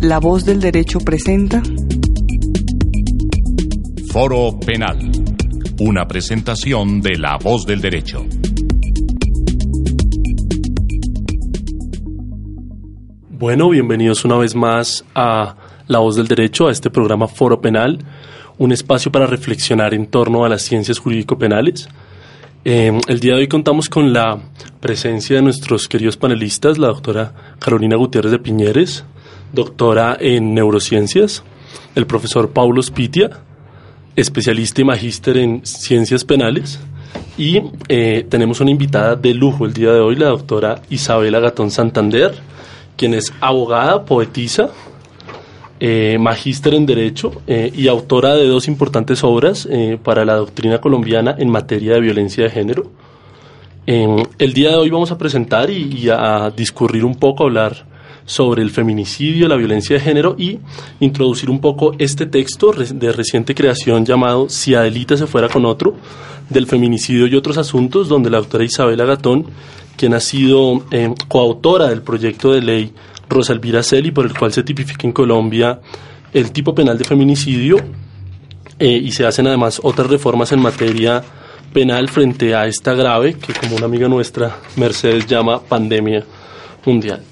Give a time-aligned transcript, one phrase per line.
[0.00, 1.62] La voz del derecho presenta
[4.12, 5.10] Foro Penal.
[5.80, 8.24] Una presentación de La voz del derecho.
[13.30, 15.56] Bueno, bienvenidos una vez más a
[15.88, 17.98] La voz del derecho, a este programa Foro Penal,
[18.58, 21.88] un espacio para reflexionar en torno a las ciencias jurídico-penales.
[22.68, 24.40] Eh, el día de hoy contamos con la
[24.80, 29.04] presencia de nuestros queridos panelistas, la doctora Carolina Gutiérrez de Piñeres,
[29.52, 31.44] doctora en neurociencias,
[31.94, 33.30] el profesor Paulo Spitia,
[34.16, 36.80] especialista y magíster en ciencias penales,
[37.38, 41.70] y eh, tenemos una invitada de lujo el día de hoy, la doctora Isabela Gatón
[41.70, 42.34] Santander,
[42.96, 44.70] quien es abogada, poetisa,
[45.80, 49.68] eh, magíster en Derecho eh, y autora de dos importantes obras
[50.02, 52.90] para la doctrina colombiana en materia de violencia de género.
[53.86, 57.86] el día de hoy vamos a presentar y, a discurrir un poco, hablar
[58.26, 60.58] sobre el feminicidio, la violencia de género y
[61.00, 65.94] introducir un poco este texto de reciente creación llamado Si Adelita se fuera con otro,
[66.50, 69.46] del feminicidio y otros asuntos, donde la doctora Isabela Gatón,
[69.96, 72.92] quien ha sido eh, coautora del proyecto de ley
[73.28, 75.80] Rosa Elvira Celi, por el cual se tipifica en Colombia
[76.32, 77.78] el tipo penal de feminicidio
[78.78, 81.22] eh, y se hacen además otras reformas en materia
[81.72, 86.24] penal frente a esta grave, que como una amiga nuestra, Mercedes, llama pandemia
[86.84, 87.22] mundial.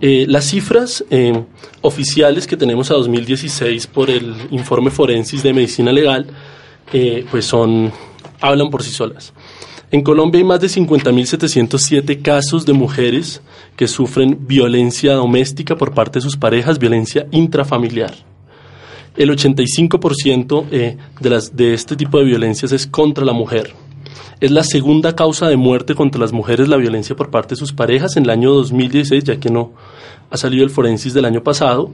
[0.00, 1.44] Eh, las cifras eh,
[1.80, 6.26] oficiales que tenemos a 2016 por el informe Forensis de Medicina Legal,
[7.30, 7.90] pues son,
[8.40, 9.32] hablan por sí solas.
[9.92, 13.42] En Colombia hay más de 50.707 casos de mujeres
[13.76, 18.14] que sufren violencia doméstica por parte de sus parejas, violencia intrafamiliar.
[19.18, 23.74] El 85% de, las, de este tipo de violencias es contra la mujer.
[24.40, 27.72] Es la segunda causa de muerte contra las mujeres la violencia por parte de sus
[27.72, 29.72] parejas en el año 2016, ya que no
[30.30, 31.90] ha salido el forensis del año pasado.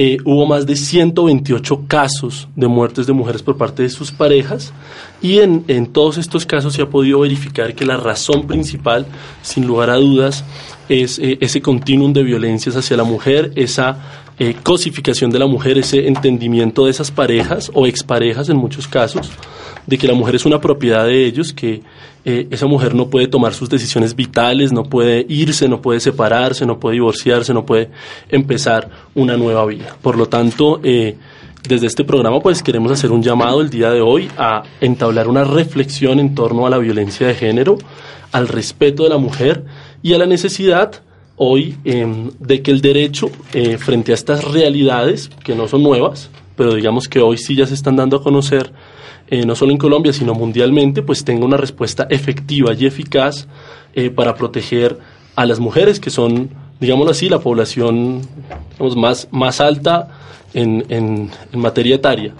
[0.00, 4.72] Eh, hubo más de 128 casos de muertes de mujeres por parte de sus parejas
[5.20, 9.06] y en, en todos estos casos se ha podido verificar que la razón principal,
[9.42, 10.44] sin lugar a dudas,
[10.88, 13.98] es eh, ese continuum de violencias hacia la mujer, esa
[14.38, 19.30] eh, cosificación de la mujer, ese entendimiento de esas parejas o exparejas en muchos casos,
[19.86, 21.82] de que la mujer es una propiedad de ellos, que
[22.24, 26.66] eh, esa mujer no puede tomar sus decisiones vitales, no puede irse, no puede separarse,
[26.66, 27.90] no puede divorciarse, no puede
[28.28, 29.96] empezar una nueva vida.
[30.02, 31.16] Por lo tanto, eh,
[31.66, 35.44] desde este programa pues queremos hacer un llamado el día de hoy a entablar una
[35.44, 37.78] reflexión en torno a la violencia de género,
[38.30, 39.64] al respeto de la mujer
[40.02, 41.02] y a la necesidad
[41.38, 46.30] hoy em, de que el derecho eh, frente a estas realidades que no son nuevas,
[46.56, 48.72] pero digamos que hoy sí ya se están dando a conocer
[49.30, 53.46] eh, no solo en Colombia, sino mundialmente, pues tenga una respuesta efectiva y eficaz
[53.94, 54.98] eh, para proteger
[55.36, 56.50] a las mujeres, que son,
[56.80, 58.22] digámoslo así, la población
[58.96, 60.08] más, más alta
[60.54, 62.32] en, en, materia etaria.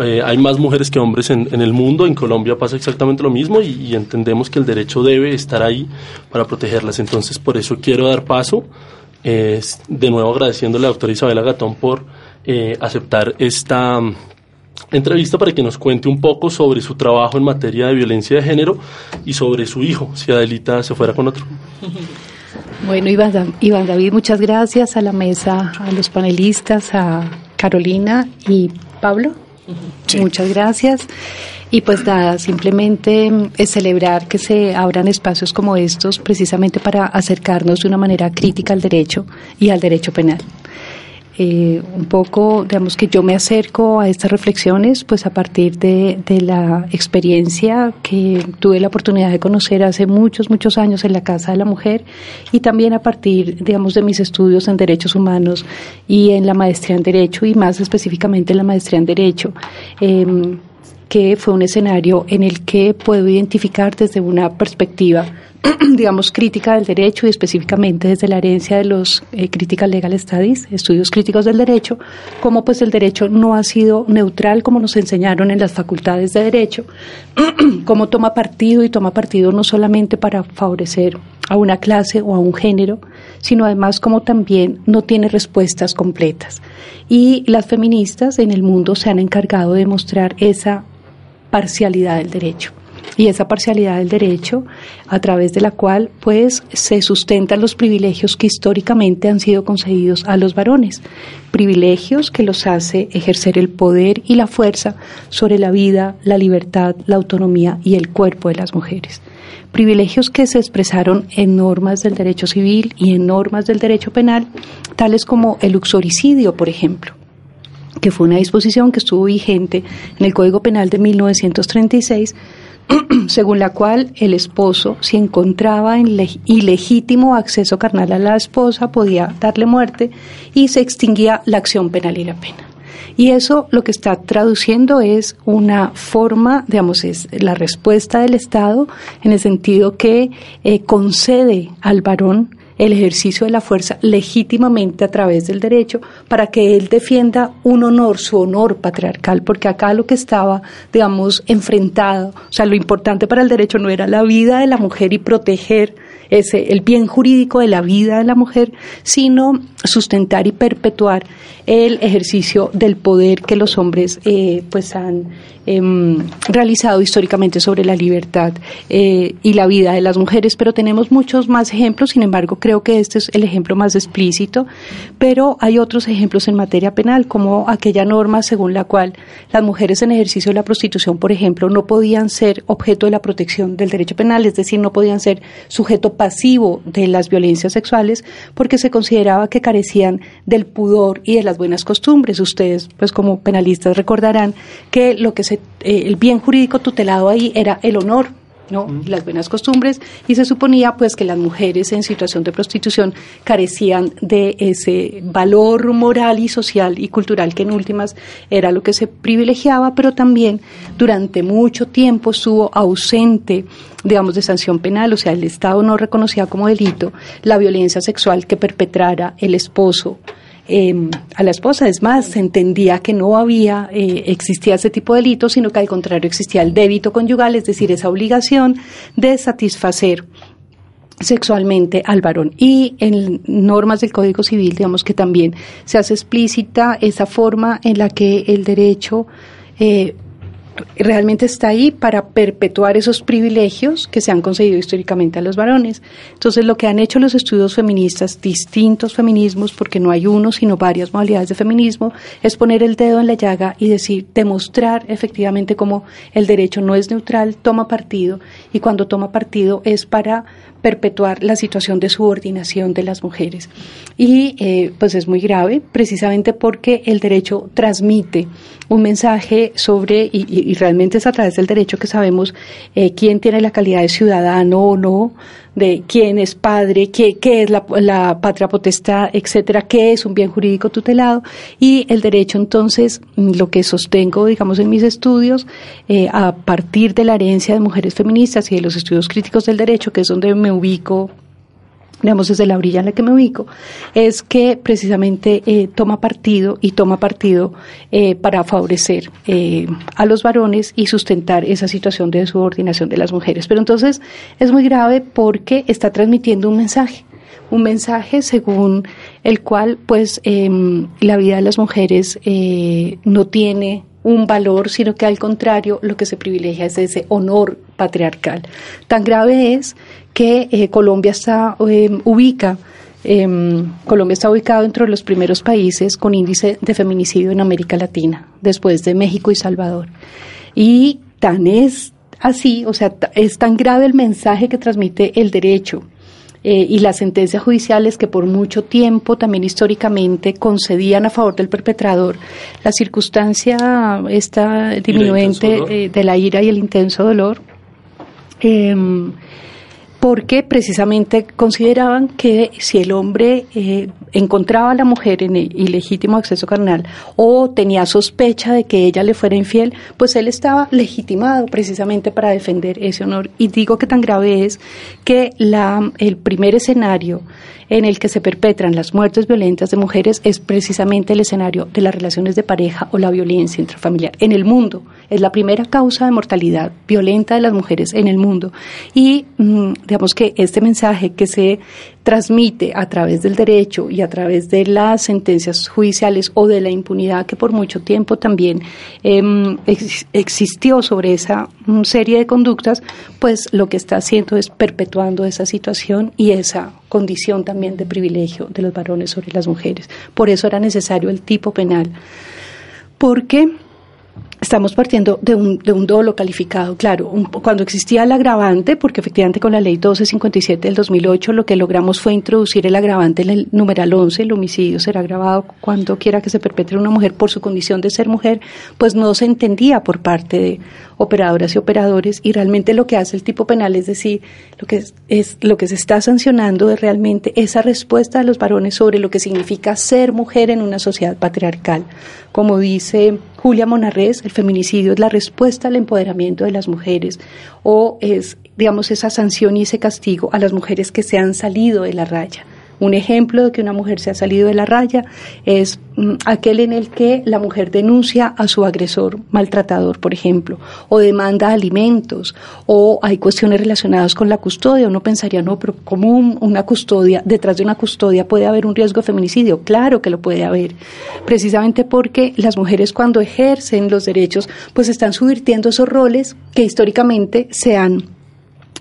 [0.00, 3.30] Eh, hay más mujeres que hombres en, en, el mundo, en Colombia pasa exactamente lo
[3.30, 5.86] mismo y, entendemos que el derecho debe estar ahí
[6.30, 6.98] para protegerlas.
[6.98, 8.64] Entonces, por eso quiero dar paso,
[9.22, 12.04] de nuevo agradeciéndole a la doctora Isabela Gatón por
[12.80, 14.00] aceptar esta
[14.90, 18.42] entrevista para que nos cuente un poco sobre su trabajo en materia de violencia de
[18.42, 18.78] género
[19.24, 21.44] y sobre su hijo, si Adelita se fuera con otro.
[22.86, 28.70] Bueno, Iván, Iván David, muchas gracias a la mesa, a los panelistas, a Carolina y
[29.00, 29.32] Pablo.
[30.18, 31.06] Muchas gracias.
[31.70, 37.80] Y pues nada, simplemente es celebrar que se abran espacios como estos precisamente para acercarnos
[37.80, 39.26] de una manera crítica al derecho
[39.58, 40.38] y al derecho penal.
[41.40, 46.18] Eh, un poco, digamos que yo me acerco a estas reflexiones pues a partir de,
[46.40, 51.52] la experiencia que tuve la oportunidad de conocer hace muchos, muchos años en la Casa
[51.52, 52.04] de la Mujer
[52.50, 55.64] y también a partir, digamos, de mis estudios en derechos humanos
[56.08, 59.52] y en la maestría en Derecho y más específicamente en la maestría en Derecho.
[60.00, 60.26] Eh,
[61.08, 65.26] que fue un escenario en el que puedo identificar desde una perspectiva
[65.96, 70.68] digamos, crítica del derecho y específicamente desde la herencia de los eh, Critical Legal Studies,
[70.70, 71.98] estudios críticos del derecho,
[72.40, 76.44] como pues el derecho no ha sido neutral como nos enseñaron en las facultades de
[76.44, 76.84] derecho,
[77.84, 81.18] como toma partido y toma partido no solamente para favorecer
[81.48, 83.00] a una clase o a un género,
[83.40, 86.60] sino además como también no tiene respuestas completas.
[87.08, 90.84] Y las feministas en el mundo se han encargado de mostrar esa
[91.50, 92.72] parcialidad del derecho.
[93.16, 94.64] Y esa parcialidad del derecho
[95.08, 100.24] a través de la cual pues se sustentan los privilegios que históricamente han sido concedidos
[100.26, 101.02] a los varones,
[101.50, 104.94] privilegios que los hace ejercer el poder y la fuerza
[105.30, 109.20] sobre la vida, la libertad, la autonomía y el cuerpo de las mujeres.
[109.72, 114.46] Privilegios que se expresaron en normas del derecho civil y en normas del derecho penal,
[114.96, 117.17] tales como el uxoricidio, por ejemplo
[118.00, 119.84] que fue una disposición que estuvo vigente
[120.18, 122.34] en el Código Penal de 1936
[123.28, 126.16] según la cual el esposo, si encontraba en
[126.46, 130.10] ilegítimo acceso carnal a la esposa, podía darle muerte
[130.54, 132.68] y se extinguía la acción penal y la pena.
[133.16, 138.86] Y eso lo que está traduciendo es una forma, digamos, es la respuesta del Estado
[139.24, 140.30] en el sentido que
[140.62, 146.46] eh, concede al varón el ejercicio de la fuerza legítimamente a través del derecho para
[146.46, 152.28] que él defienda un honor, su honor patriarcal, porque acá lo que estaba, digamos, enfrentado,
[152.28, 155.18] o sea, lo importante para el derecho no era la vida de la mujer y
[155.18, 155.94] proteger
[156.30, 158.72] ese, el bien jurídico de la vida de la mujer,
[159.02, 161.24] sino sustentar y perpetuar
[161.68, 165.26] el ejercicio del poder que los hombres eh, pues han
[165.66, 168.54] em, realizado históricamente sobre la libertad
[168.88, 170.56] eh, y la vida de las mujeres.
[170.56, 174.66] Pero tenemos muchos más ejemplos, sin embargo creo que este es el ejemplo más explícito,
[175.18, 179.12] pero hay otros ejemplos en materia penal, como aquella norma según la cual
[179.52, 183.20] las mujeres en ejercicio de la prostitución, por ejemplo, no podían ser objeto de la
[183.20, 188.22] protección del derecho penal, es decir, no podían ser sujeto pasivo de las violencias sexuales
[188.52, 192.40] porque se consideraba que carecían del pudor y de las buenas costumbres.
[192.40, 194.52] Ustedes, pues como penalistas, recordarán
[194.90, 198.37] que lo que se, eh, el bien jurídico tutelado ahí era el honor
[198.70, 198.86] ¿no?
[199.06, 200.00] las buenas costumbres.
[200.26, 205.92] Y se suponía pues que las mujeres en situación de prostitución carecían de ese valor
[205.92, 208.16] moral y social y cultural que en últimas
[208.50, 210.60] era lo que se privilegiaba, pero también
[210.96, 213.64] durante mucho tiempo estuvo ausente
[214.04, 217.12] digamos de sanción penal, o sea, el Estado no reconocía como delito
[217.42, 220.18] la violencia sexual que perpetrara el esposo
[220.70, 221.88] Em, a la esposa.
[221.88, 225.78] Es más, se entendía que no había, eh, existía ese tipo de delito, sino que
[225.78, 228.76] al contrario existía el débito conyugal, es decir, esa obligación
[229.16, 230.26] de satisfacer
[231.20, 232.52] sexualmente al varón.
[232.58, 235.54] Y en normas del Código Civil, digamos que también
[235.86, 239.26] se hace explícita esa forma en la que el derecho
[239.80, 240.16] eh,
[240.96, 246.02] realmente está ahí para perpetuar esos privilegios que se han concedido históricamente a los varones.
[246.32, 250.76] Entonces, lo que han hecho los estudios feministas, distintos feminismos, porque no hay uno, sino
[250.76, 255.76] varias modalidades de feminismo, es poner el dedo en la llaga y decir, demostrar efectivamente
[255.76, 258.40] cómo el derecho no es neutral, toma partido,
[258.72, 260.44] y cuando toma partido es para
[260.82, 263.68] perpetuar la situación de subordinación de las mujeres.
[264.16, 268.48] Y eh, pues es muy grave, precisamente porque el derecho transmite
[268.88, 272.54] un mensaje sobre, y, realmente es a través del derecho que sabemos
[272.94, 275.32] eh, quién tiene la calidad de ciudadano o no,
[275.78, 280.34] de quién es padre, qué, qué es la, la, patria potestad, etcétera, qué es un
[280.34, 281.42] bien jurídico tutelado.
[281.78, 285.66] Y el derecho, entonces, lo que sostengo, digamos, en mis estudios,
[286.08, 289.76] eh, a partir de la herencia de mujeres feministas y de los estudios críticos del
[289.76, 291.30] derecho, que es donde me ubico
[292.22, 293.66] digamos desde la brilla en la que me ubico,
[294.14, 297.72] es que precisamente eh, toma partido y toma partido
[298.10, 303.32] eh, para favorecer eh, a los varones y sustentar esa situación de subordinación de las
[303.32, 303.68] mujeres.
[303.68, 304.20] Pero entonces
[304.58, 307.24] es muy grave porque está transmitiendo un mensaje,
[307.70, 309.06] un mensaje según
[309.44, 312.38] el cual pues em, la vida de las mujeres
[313.24, 317.78] no tiene un valor, sino que al contrario lo que se privilegia es ese honor
[317.96, 318.62] patriarcal.
[319.06, 319.96] Tan grave es
[320.34, 322.78] que eh, Colombia está em, ubica
[323.24, 327.96] em, Colombia está ubicado dentro de los primeros países con índice de feminicidio en América
[327.96, 330.08] Latina, después de México y Salvador.
[330.74, 336.02] Y tan es así, o sea, es tan grave el mensaje que transmite el derecho
[336.64, 341.68] eh, y las sentencias judiciales que por mucho tiempo, también históricamente, concedían a favor del
[341.68, 342.36] perpetrador
[342.82, 347.60] la circunstancia esta diminuente eh, de la ira y el intenso dolor.
[348.60, 349.32] Em,
[350.20, 356.66] porque precisamente consideraban que si el hombre eh, encontraba a la mujer en ilegítimo acceso
[356.66, 357.04] carnal
[357.36, 362.50] o tenía sospecha de que ella le fuera infiel, pues él estaba legitimado precisamente para
[362.50, 363.50] defender ese honor.
[363.58, 364.80] Y digo que tan grave es
[365.24, 367.42] que la, el primer escenario
[367.90, 372.00] en el que se perpetran las muertes violentas de mujeres es precisamente el escenario de
[372.00, 374.32] las relaciones de pareja o la violencia intrafamiliar.
[374.40, 378.38] En el mundo es la primera causa de mortalidad violenta de las mujeres en el
[378.38, 378.72] mundo.
[379.14, 381.78] Y mm, digamos que este mensaje que se
[382.28, 386.90] transmite a través del derecho y a través de las sentencias judiciales o de la
[386.90, 388.82] impunidad que por mucho tiempo también
[389.22, 389.78] em,
[390.34, 393.02] existió sobre esa mm, serie de conductas,
[393.38, 398.66] pues lo que está haciendo es perpetuando esa situación y esa condición también de privilegio
[398.66, 400.10] de los varones sobre las mujeres.
[400.34, 402.12] Por eso era necesario el tipo penal.
[403.16, 403.72] Porque
[404.60, 406.96] estamos partiendo de un, de un dolo calificado.
[406.96, 411.76] Claro, cuando existía el agravante, porque efectivamente con la ley 1257 del 2008 lo que
[411.76, 416.40] logramos fue introducir el agravante en el numeral 11, el homicidio será agravado cuando quiera
[416.40, 418.60] que se perpetre una mujer por su condición de ser mujer,
[418.96, 420.80] pues no se entendía por parte de
[421.18, 424.40] operadoras y operadores y realmente lo que hace el tipo penal es decir,
[424.78, 428.94] lo que es, lo que se está sancionando es realmente esa respuesta de los varones
[428.94, 432.04] sobre lo que significa ser mujer en una sociedad patriarcal.
[432.52, 437.38] Como dice Julia Monarres, el feminicidio es la respuesta al empoderamiento de las mujeres
[437.82, 442.04] o es, digamos, esa sanción y ese castigo a las mujeres que se han salido
[442.04, 442.64] de la raya.
[443.00, 445.24] Un ejemplo de que una mujer se ha salido de la raya
[445.64, 450.78] es mm, aquel en el que la mujer denuncia a su agresor maltratador, por ejemplo,
[451.08, 452.54] o demanda alimentos,
[452.86, 455.08] o hay cuestiones relacionadas con la custodia.
[455.08, 459.20] Uno pensaría, no, pero ¿cómo una custodia, detrás de una custodia puede haber un riesgo
[459.20, 459.80] de feminicidio?
[459.80, 460.94] Claro que lo puede haber,
[461.46, 467.68] precisamente porque las mujeres cuando ejercen los derechos, pues están subvirtiendo esos roles que históricamente
[467.70, 468.37] se han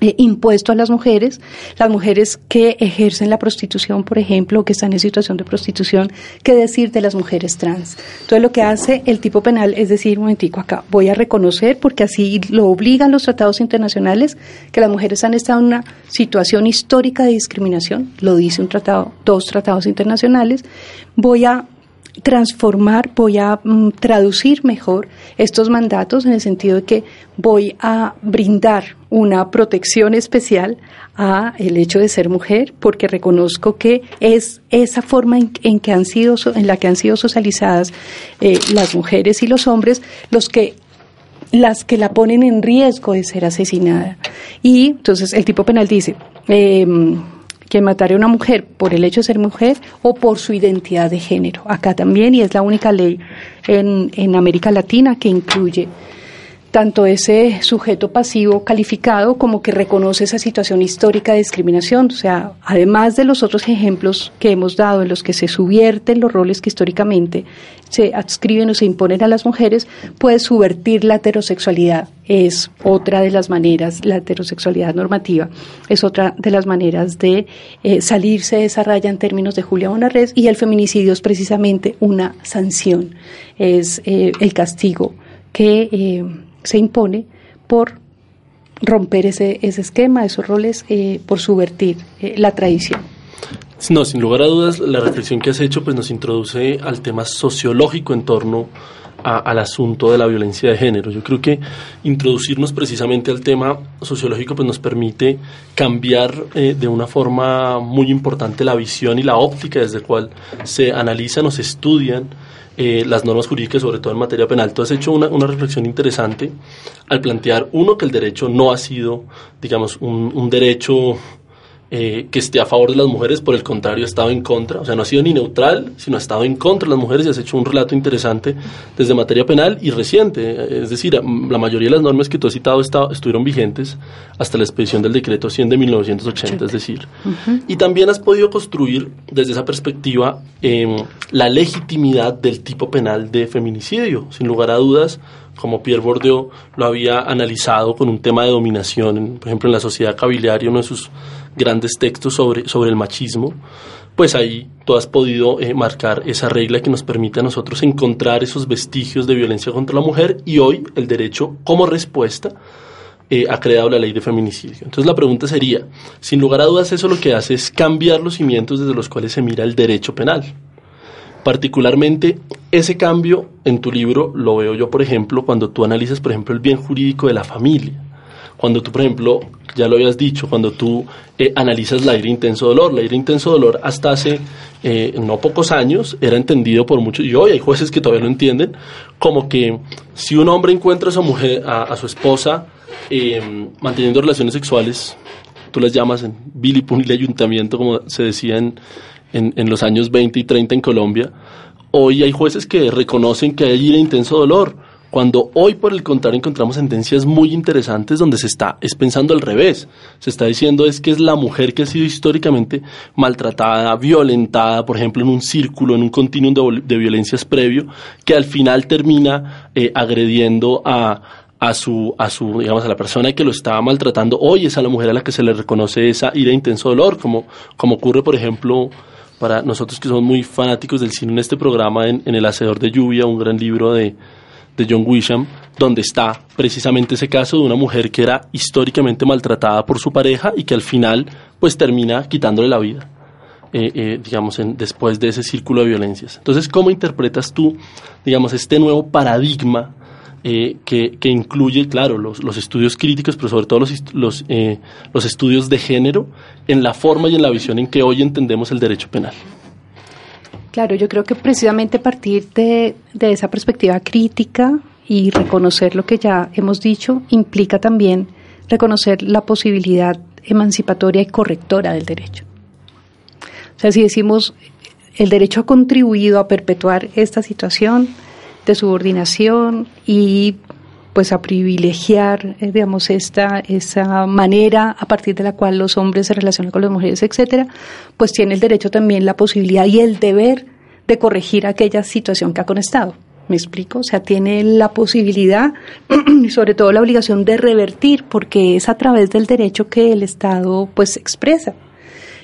[0.01, 1.41] eh, impuesto a las mujeres,
[1.77, 6.11] las mujeres que ejercen la prostitución, por ejemplo, que están en situación de prostitución,
[6.43, 7.97] qué decir de las mujeres trans.
[8.21, 11.79] Entonces lo que hace el tipo penal es decir, un momentico acá, voy a reconocer,
[11.79, 14.37] porque así lo obligan los tratados internacionales,
[14.71, 19.13] que las mujeres han estado en una situación histórica de discriminación, lo dice un tratado,
[19.25, 20.63] dos tratados internacionales,
[21.15, 21.65] voy a
[22.23, 25.07] transformar, voy a mm, traducir mejor
[25.37, 27.03] estos mandatos en el sentido de que
[27.37, 30.77] voy a brindar una protección especial
[31.15, 36.05] a el hecho de ser mujer porque reconozco que es esa forma en, que han
[36.05, 37.93] sido en la que han sido socializadas
[38.41, 40.75] eh, las mujeres y los hombres los que
[41.51, 44.17] las que la ponen en riesgo de ser asesinada.
[44.61, 46.15] Y entonces el tipo penal dice
[46.49, 46.85] eh,
[47.69, 51.09] que matare a una mujer por el hecho de ser mujer o por su identidad
[51.09, 51.61] de género.
[51.65, 53.19] Acá también, y es la única ley
[53.67, 55.87] en, en América Latina que incluye
[56.71, 62.07] tanto ese sujeto pasivo calificado como que reconoce esa situación histórica de discriminación.
[62.07, 66.19] O sea, además de los otros ejemplos que hemos dado en los que se subvierten
[66.19, 67.45] los roles que históricamente
[67.89, 72.09] se adscriben o se imponen a las mujeres, puede subvertir la heterosexualidad.
[72.25, 75.49] Es otra de las maneras, la heterosexualidad normativa,
[75.87, 77.47] es otra de las maneras de
[77.83, 81.95] eh, salirse de esa raya en términos de Julia Bonarres y el feminicidio es precisamente
[82.01, 83.15] una sanción,
[83.57, 85.13] es eh, el castigo
[85.53, 86.25] que eh,
[86.67, 87.25] se impone
[87.65, 87.93] por
[88.81, 93.01] romper ese, ese esquema, esos roles, eh, por subvertir eh, la tradición.
[93.89, 97.23] No, sin lugar a dudas, la reflexión que has hecho pues nos introduce al tema
[97.23, 98.67] sociológico en torno
[99.23, 101.09] al asunto de la violencia de género.
[101.09, 101.59] Yo creo que
[102.03, 105.39] introducirnos precisamente al tema sociológico pues nos permite
[105.73, 110.29] cambiar eh, de una forma muy importante la visión y la óptica desde la cual
[110.63, 112.27] se analizan o se estudian
[112.77, 114.73] eh, las normas jurídicas, sobre todo en materia penal.
[114.73, 116.51] Tú has hecho una, una, reflexión interesante
[117.09, 119.23] al plantear, uno, que el derecho no ha sido,
[119.59, 121.17] digamos, un, un derecho
[121.89, 124.81] eh, que esté a favor de las mujeres, por el contrario, ha estado en contra,
[124.81, 127.25] o sea, no ha sido ni neutral, sino ha estado en contra de las mujeres
[127.25, 128.55] y has hecho un relato interesante
[128.97, 132.53] desde materia penal y reciente, es decir, la mayoría de las normas que tú has
[132.53, 133.97] citado estuvieron vigentes
[134.37, 137.07] hasta la expedición del decreto 100 de 1980, es decir,
[137.69, 140.97] y también has podido construir desde esa perspectiva em,
[141.31, 145.21] la legitimidad del tipo penal de feminicidio, sin lugar a dudas,
[145.57, 149.79] como Pierre Bourdieu lo había analizado con un tema de dominación, por ejemplo, en la
[149.79, 151.09] sociedad cabiliaria, uno de sus
[151.57, 153.53] grandes textos sobre, sobre el machismo,
[154.15, 158.43] pues ahí tú has podido eh, marcar esa regla que nos permite a nosotros encontrar
[158.43, 162.49] esos vestigios de violencia contra la mujer y hoy el derecho como respuesta
[163.29, 164.79] eh, ha creado la ley de feminicidio.
[164.83, 165.85] Entonces la pregunta sería,
[166.19, 169.33] sin lugar a dudas eso lo que hace es cambiar los cimientos desde los cuales
[169.33, 170.43] se mira el derecho penal.
[171.43, 172.39] Particularmente
[172.71, 176.55] ese cambio en tu libro lo veo yo, por ejemplo, cuando tú analizas, por ejemplo,
[176.55, 178.01] el bien jurídico de la familia.
[178.57, 179.39] Cuando tú, por ejemplo,
[179.75, 181.05] ya lo habías dicho, cuando tú
[181.37, 184.39] eh, analizas la ira intenso dolor, la ira intenso dolor hasta hace
[184.83, 188.31] eh, no pocos años era entendido por muchos, y hoy hay jueces que todavía lo
[188.31, 188.75] entienden,
[189.19, 189.79] como que
[190.15, 192.65] si un hombre encuentra a su mujer, a, su esposa,
[193.09, 195.15] eh, manteniendo relaciones sexuales
[195.71, 198.79] tú las llamas en Billy y ayuntamiento, como se decía en,
[199.33, 201.31] en, los años 20 y 30 en Colombia,
[201.91, 204.75] hoy hay jueces que reconocen que hay ira intenso dolor,
[205.09, 209.41] cuando hoy por el contrario encontramos sentencias muy interesantes donde se está es pensando al
[209.41, 209.87] revés,
[210.19, 212.81] se está diciendo es que es la mujer que ha sido históricamente
[213.15, 217.87] maltratada, violentada, por ejemplo en un círculo, en un continuum de, violencias previo,
[218.25, 221.21] que al final termina eh, agrediendo a,
[221.59, 224.81] a su, a su, digamos, a la persona que lo estaba maltratando, hoy es a
[224.81, 227.45] la mujer a la que se le reconoce esa ira intenso dolor, como,
[227.75, 228.89] como ocurre, por ejemplo,
[229.39, 232.91] para nosotros que somos muy fanáticos del cine en este programa, en, El Hacedor de
[232.91, 234.15] Lluvia, un gran libro de,
[234.77, 235.45] de John Wisham,
[235.77, 240.53] donde está precisamente ese caso de una mujer que era históricamente maltratada por su pareja
[240.55, 241.25] y que al final
[241.59, 243.09] pues termina quitándole la vida.
[243.73, 246.37] Eh, eh, digamos, en, después de ese círculo de violencias.
[246.37, 247.75] Entonces, ¿cómo interpretas tú,
[248.23, 249.93] digamos, este nuevo paradigma
[250.41, 254.45] eh, que, que, incluye, claro, los, los, estudios críticos, pero sobre todo los, los,
[255.13, 256.27] los estudios de género
[256.65, 259.33] en la forma y en la visión en que hoy entendemos el derecho penal.
[260.71, 266.17] Claro, yo creo que precisamente partir de, de esa perspectiva crítica y reconocer lo que
[266.17, 268.27] ya hemos dicho implica también
[268.67, 272.43] reconocer la posibilidad emancipatoria y correctora del derecho.
[273.75, 274.53] O sea, si decimos
[275.17, 278.09] el derecho ha contribuido a perpetuar esta situación,
[278.65, 280.55] de subordinación y
[281.17, 286.27] pues a privilegiar, eh, digamos, esta, esa manera a partir de la cual los hombres
[286.27, 287.65] se relacionan con las mujeres, etcétera,
[288.17, 290.67] pues tiene el derecho también, la posibilidad y el deber
[291.07, 293.15] de corregir aquella situación que ha conectado.
[293.47, 293.97] ¿Me explico?
[293.97, 295.73] O sea, tiene la posibilidad
[296.43, 300.21] y sobre todo la obligación de revertir, porque es a través del derecho que el
[300.21, 301.73] Estado pues expresa.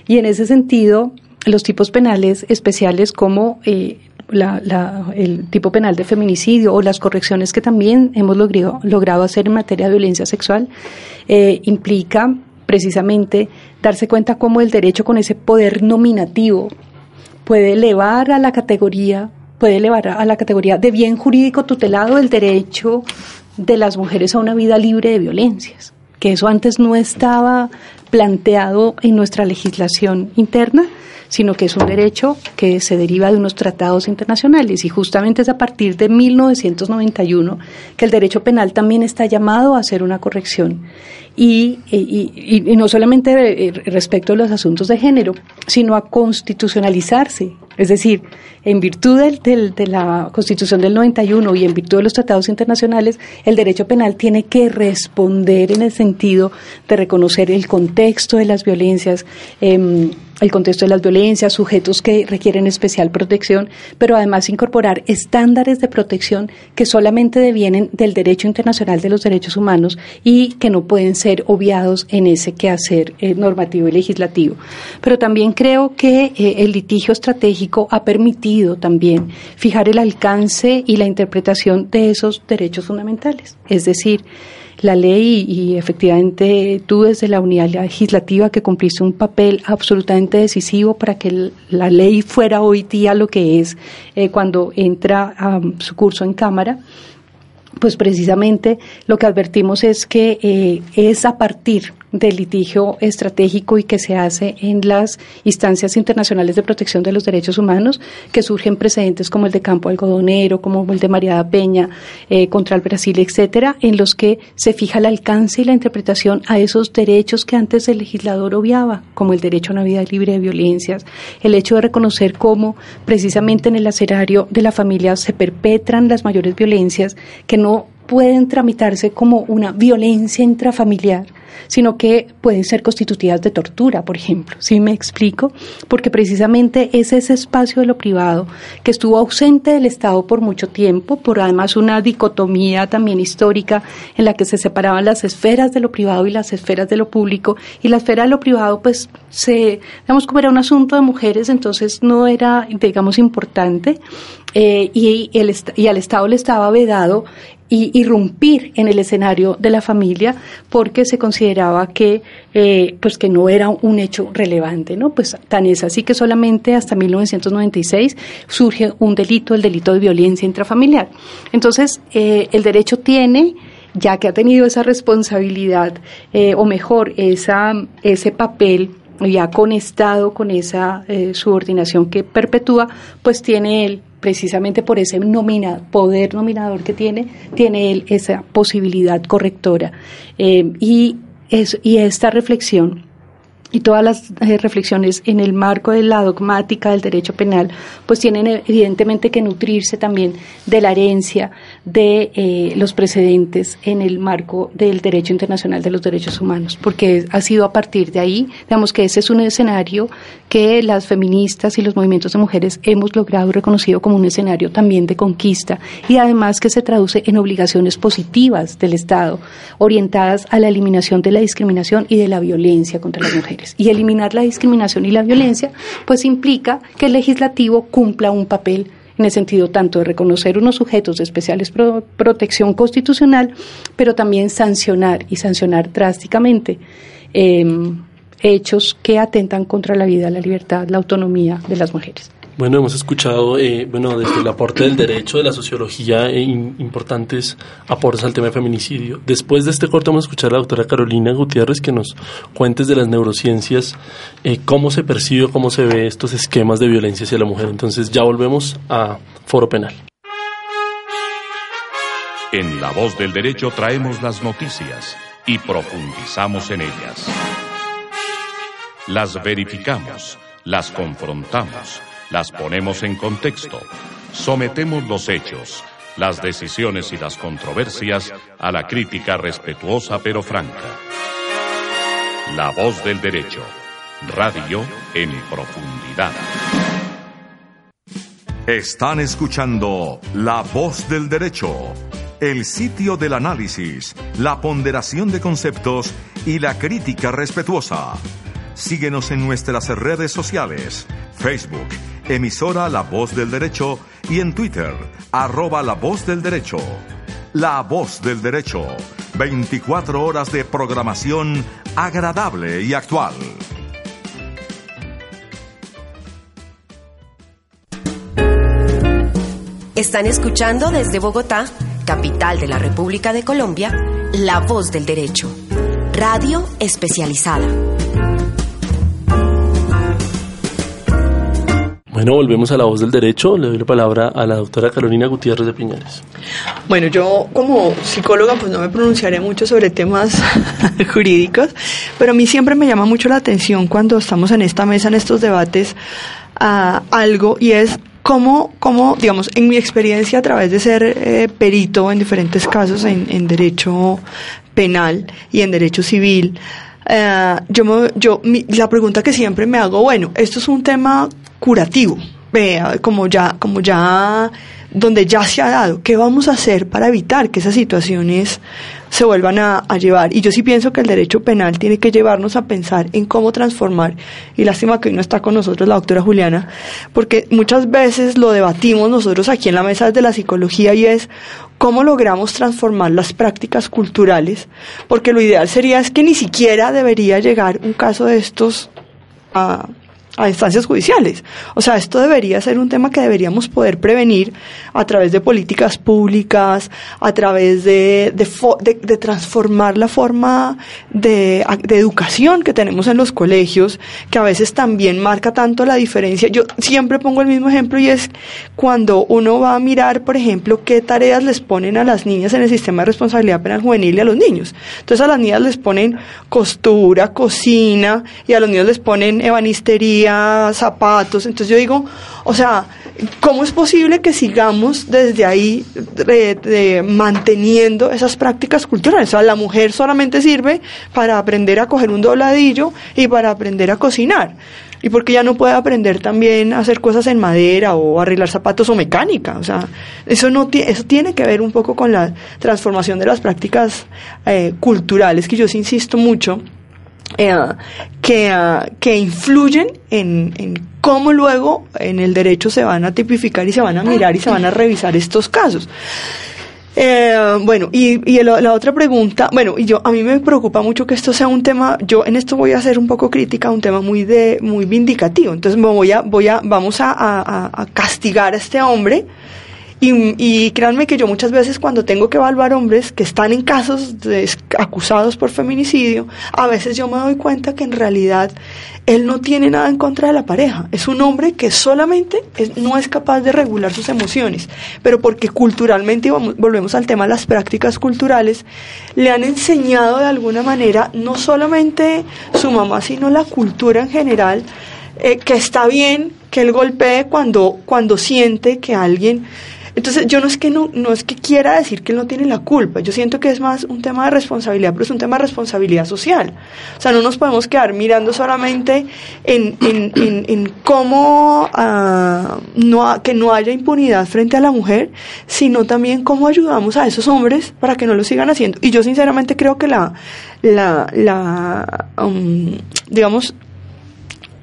[0.08, 1.12] Y en ese sentido,
[1.46, 4.00] los tipos penales especiales como eh,
[5.16, 9.54] el tipo penal de feminicidio o las correcciones que también hemos logrado, logrado hacer en
[9.54, 10.68] materia de violencia sexual,
[11.28, 12.36] eh, implica
[12.66, 13.50] precisamente
[13.82, 16.70] darse cuenta cómo el derecho con ese poder nominativo
[17.44, 22.30] puede elevar a la categoría, puede elevar a la categoría de bien jurídico tutelado el
[22.30, 23.04] derecho
[23.58, 27.70] de las mujeres a una vida libre de violencias, que eso antes no estaba
[28.10, 30.86] planteado en nuestra legislación interna
[31.34, 35.50] sino que es un derecho que se deriva de unos tratados internacionales y justamente es
[35.50, 37.58] a partir de 1991
[37.98, 40.84] que el derecho penal también está llamado a hacer una corrección
[41.36, 45.34] y, y, no solamente respecto a los asuntos de género,
[45.66, 47.54] sino a constitucionalizarse.
[47.76, 48.22] Es decir,
[48.64, 53.20] en virtud del, de la Constitución del 91 y en virtud de los tratados internacionales,
[53.46, 56.52] el derecho penal tiene que responder en el sentido
[56.88, 59.26] de reconocer el contexto de las violencias.
[59.62, 60.12] Eh,
[60.44, 65.88] el contexto de las violencias, sujetos que requieren especial protección, pero además incorporar estándares de
[65.88, 71.16] protección que solamente devienen del derecho internacional de los derechos humanos y que no pueden
[71.16, 74.56] ser obviados en ese quehacer eh, normativo y legislativo.
[75.00, 80.98] Pero también creo que eh, el litigio estratégico ha permitido también fijar el alcance y
[80.98, 83.56] la interpretación de esos derechos fundamentales.
[83.70, 84.26] Es decir,
[84.84, 90.96] la ley y efectivamente tú desde la unidad legislativa que cumpliste un papel absolutamente decisivo
[90.96, 93.78] para que la ley fuera hoy día lo que es
[94.16, 95.36] eh, cuando entra
[95.80, 96.80] su curso en Cámara
[97.80, 103.84] pues precisamente lo que advertimos es que eh, es a partir del litigio estratégico y
[103.84, 108.00] que se hace en las instancias internacionales de protección de los derechos humanos,
[108.32, 111.90] que surgen precedentes como el de Campo Algodonero, como el de María Peña
[112.30, 116.44] eh, contra el Brasil, etcétera, en los que se fija el alcance y la interpretación
[116.48, 120.34] a esos derechos que antes el legislador obviaba, como el derecho a una vida libre
[120.34, 121.06] de violencias,
[121.42, 126.24] el hecho de reconocer cómo precisamente en el escenario de la familia se perpetran las
[126.24, 131.26] mayores violencias que no pueden tramitarse como una violencia intrafamiliar,
[131.68, 134.56] sino que pueden ser constitutivas de tortura, por ejemplo.
[134.60, 135.52] ¿Sí me explico?
[135.88, 138.48] Porque precisamente es ese espacio de lo privado
[138.84, 143.84] que estuvo ausente del Estado por mucho tiempo, por además una dicotomía también histórica
[144.16, 147.10] en la que se separaban las esferas de lo privado y las esferas de lo
[147.10, 151.02] público, y la esfera de lo privado, pues, se, digamos, como era un asunto de
[151.02, 154.00] mujeres, entonces no era, digamos, importante,
[154.56, 157.26] eh, y, el, y al Estado le estaba vedado
[157.70, 160.36] y irrumpir en el escenario de la familia
[160.70, 162.22] porque se consideraba que
[162.54, 166.76] eh, pues que no era un hecho relevante no pues tan es así que solamente
[166.76, 168.16] hasta 1996
[168.48, 171.10] surge un delito el delito de violencia intrafamiliar.
[171.52, 173.56] Entonces eh, el derecho tiene
[173.94, 175.94] ya que ha tenido esa responsabilidad
[176.34, 182.88] eh, o mejor esa ese papel ya conectado con esa subordinación que perpetúa
[183.22, 185.20] pues tiene el precisamente por ese
[185.92, 189.92] poder nominador que tiene, tiene él esa posibilidad correctora.
[190.38, 191.18] Eh, y,
[191.50, 193.04] es, y esta reflexión
[193.74, 197.70] y todas las eh, reflexiones en el marco de la dogmática del derecho penal,
[198.06, 200.36] pues tienen evidentemente que nutrirse también
[200.68, 201.52] de la herencia
[201.86, 207.26] de eh, los precedentes en el marco del derecho internacional de los derechos humanos, porque
[207.30, 210.10] ha sido a partir de ahí, digamos que ese es un escenario
[210.48, 214.72] que las feministas y los movimientos de mujeres hemos logrado y reconocido como un escenario
[214.72, 219.40] también de conquista y además que se traduce en obligaciones positivas del Estado
[219.78, 223.76] orientadas a la eliminación de la discriminación y de la violencia contra las mujeres.
[223.78, 225.72] Y eliminar la discriminación y la violencia,
[226.06, 230.76] pues implica que el legislativo cumpla un papel en el sentido tanto de reconocer unos
[230.76, 231.72] sujetos de especiales
[232.18, 233.54] protección constitucional,
[233.96, 236.80] pero también sancionar y sancionar drásticamente
[237.34, 238.02] em,
[238.42, 242.33] hechos que atentan contra la vida, la libertad, la autonomía de las mujeres.
[242.56, 247.58] Bueno, hemos escuchado, eh, bueno, desde el aporte del derecho, de la sociología, eh, importantes
[247.88, 249.20] aportes al tema de feminicidio.
[249.26, 252.16] Después de este corte vamos a escuchar a la doctora Carolina Gutiérrez que nos
[252.54, 253.96] cuentes de las neurociencias,
[254.44, 257.70] eh, cómo se percibe, cómo se ve estos esquemas de violencia hacia la mujer.
[257.70, 259.96] Entonces ya volvemos a Foro Penal.
[262.52, 267.28] En La Voz del Derecho traemos las noticias y profundizamos en ellas.
[269.08, 272.00] Las verificamos, las confrontamos
[272.34, 273.80] las ponemos en contexto,
[274.32, 275.84] sometemos los hechos,
[276.18, 280.98] las decisiones y las controversias a la crítica respetuosa pero franca.
[282.56, 283.62] La voz del derecho,
[284.36, 286.32] radio en profundidad.
[288.66, 291.94] Están escuchando La voz del derecho,
[292.40, 296.12] el sitio del análisis, la ponderación de conceptos
[296.48, 298.16] y la crítica respetuosa.
[298.76, 301.06] Síguenos en nuestras redes sociales,
[301.38, 301.88] Facebook,
[302.28, 304.94] emisora La Voz del Derecho y en Twitter,
[305.32, 306.78] arroba La Voz del Derecho.
[307.54, 308.88] La Voz del Derecho,
[309.38, 311.64] 24 horas de programación
[311.96, 313.34] agradable y actual.
[319.96, 321.66] Están escuchando desde Bogotá,
[322.06, 323.92] capital de la República de Colombia,
[324.34, 325.56] La Voz del Derecho,
[326.14, 327.83] radio especializada.
[332.14, 333.58] Bueno, volvemos a la voz del derecho.
[333.58, 336.22] Le doy la palabra a la doctora Carolina Gutiérrez de Piñares.
[336.88, 340.40] Bueno, yo como psicóloga pues no me pronunciaré mucho sobre temas
[341.12, 341.70] jurídicos,
[342.20, 345.16] pero a mí siempre me llama mucho la atención cuando estamos en esta mesa, en
[345.16, 345.96] estos debates,
[346.60, 351.50] a algo y es cómo, cómo, digamos, en mi experiencia a través de ser eh,
[351.58, 354.20] perito en diferentes casos en, derecho
[354.76, 356.60] penal y en derecho civil,
[357.10, 361.28] eh, yo, yo la pregunta que siempre me hago, bueno, esto es un tema
[361.64, 362.18] curativo,
[362.52, 364.52] vea, como ya, como ya,
[364.92, 368.60] donde ya se ha dado, ¿qué vamos a hacer para evitar que esas situaciones
[369.10, 370.36] se vuelvan a, a, llevar?
[370.36, 373.54] Y yo sí pienso que el derecho penal tiene que llevarnos a pensar en cómo
[373.54, 374.18] transformar,
[374.58, 376.68] y lástima que hoy no está con nosotros la doctora Juliana,
[377.14, 381.30] porque muchas veces lo debatimos nosotros aquí en la mesa de la psicología y es
[381.78, 384.68] cómo logramos transformar las prácticas culturales,
[385.08, 388.90] porque lo ideal sería es que ni siquiera debería llegar un caso de estos
[389.54, 389.88] a
[390.36, 391.44] a instancias judiciales.
[391.76, 394.54] O sea, esto debería ser un tema que deberíamos poder prevenir
[394.94, 400.78] a través de políticas públicas, a través de, de, de, transformar la forma
[401.12, 404.00] de, de, educación que tenemos en los colegios,
[404.32, 406.48] que a veces también marca tanto la diferencia.
[406.50, 408.30] Yo siempre pongo el mismo ejemplo y es
[408.76, 412.64] cuando uno va a mirar, por ejemplo, qué tareas les ponen a las niñas en
[412.64, 414.74] el sistema de responsabilidad penal juvenil y a los niños.
[415.00, 416.18] Entonces a las niñas les ponen
[416.50, 420.23] costura, cocina y a los niños les ponen ebanistería
[420.74, 421.46] zapatos.
[421.46, 422.06] Entonces yo digo,
[422.44, 422.86] o sea,
[423.40, 425.86] ¿cómo es posible que sigamos desde ahí
[427.06, 429.30] manteniendo esas prácticas culturales?
[429.30, 430.82] O sea, la mujer solamente sirve
[431.14, 434.56] para aprender a coger un dobladillo y para aprender a cocinar.
[435.04, 438.88] ¿Y porque ya no puede aprender también a hacer cosas en madera o arreglar zapatos
[438.88, 439.58] o mecánica?
[439.58, 439.86] O sea,
[440.26, 444.06] eso, no eso tiene que ver un poco con la transformación de las prácticas
[444.46, 446.62] eh, culturales, que yo insisto mucho
[447.38, 447.54] eh,
[448.24, 453.68] que, ah, que influyen en, en, cómo luego en el derecho se van a tipificar
[453.68, 455.90] y se van a mirar y se van a revisar estos casos.
[456.96, 461.06] Eh, bueno, y, y la, otra pregunta, bueno, y yo a mí me preocupa mucho
[461.06, 463.82] que esto sea un tema, yo en esto voy a ser un poco crítica, un
[463.82, 465.52] tema muy de muy vindicativo.
[465.52, 469.26] Entonces me voy a voy a vamos a, a, a castigar a este hombre
[470.06, 474.16] Y, créanme que yo muchas veces cuando tengo que evaluar hombres que están en casos
[474.78, 478.52] acusados por feminicidio, a veces yo me doy cuenta que en realidad
[479.06, 480.90] él no tiene nada en contra de la pareja.
[480.92, 482.44] Es un hombre que solamente
[482.76, 484.68] no es capaz de regular sus emociones,
[485.04, 488.66] pero porque culturalmente, y volvemos al tema de las prácticas culturales,
[489.16, 494.64] le han enseñado de alguna manera no solamente su mamá, sino la cultura en general,
[495.22, 499.46] eh, que está bien que él golpee cuando, cuando siente que alguien
[499.96, 502.46] entonces, yo no es que no, no es que quiera decir que él no tiene
[502.46, 505.38] la culpa, yo siento que es más un tema de responsabilidad, pero es un tema
[505.38, 506.54] de responsabilidad social.
[506.98, 509.06] O sea, no nos podemos quedar mirando solamente
[509.44, 510.12] en, en,
[510.48, 515.12] en, cómo uh, no, que no haya impunidad frente a la mujer,
[515.46, 518.80] sino también cómo ayudamos a esos hombres para que no lo sigan haciendo.
[518.82, 520.14] Y yo sinceramente creo que la,
[520.64, 522.78] la, la um,
[523.10, 523.54] digamos,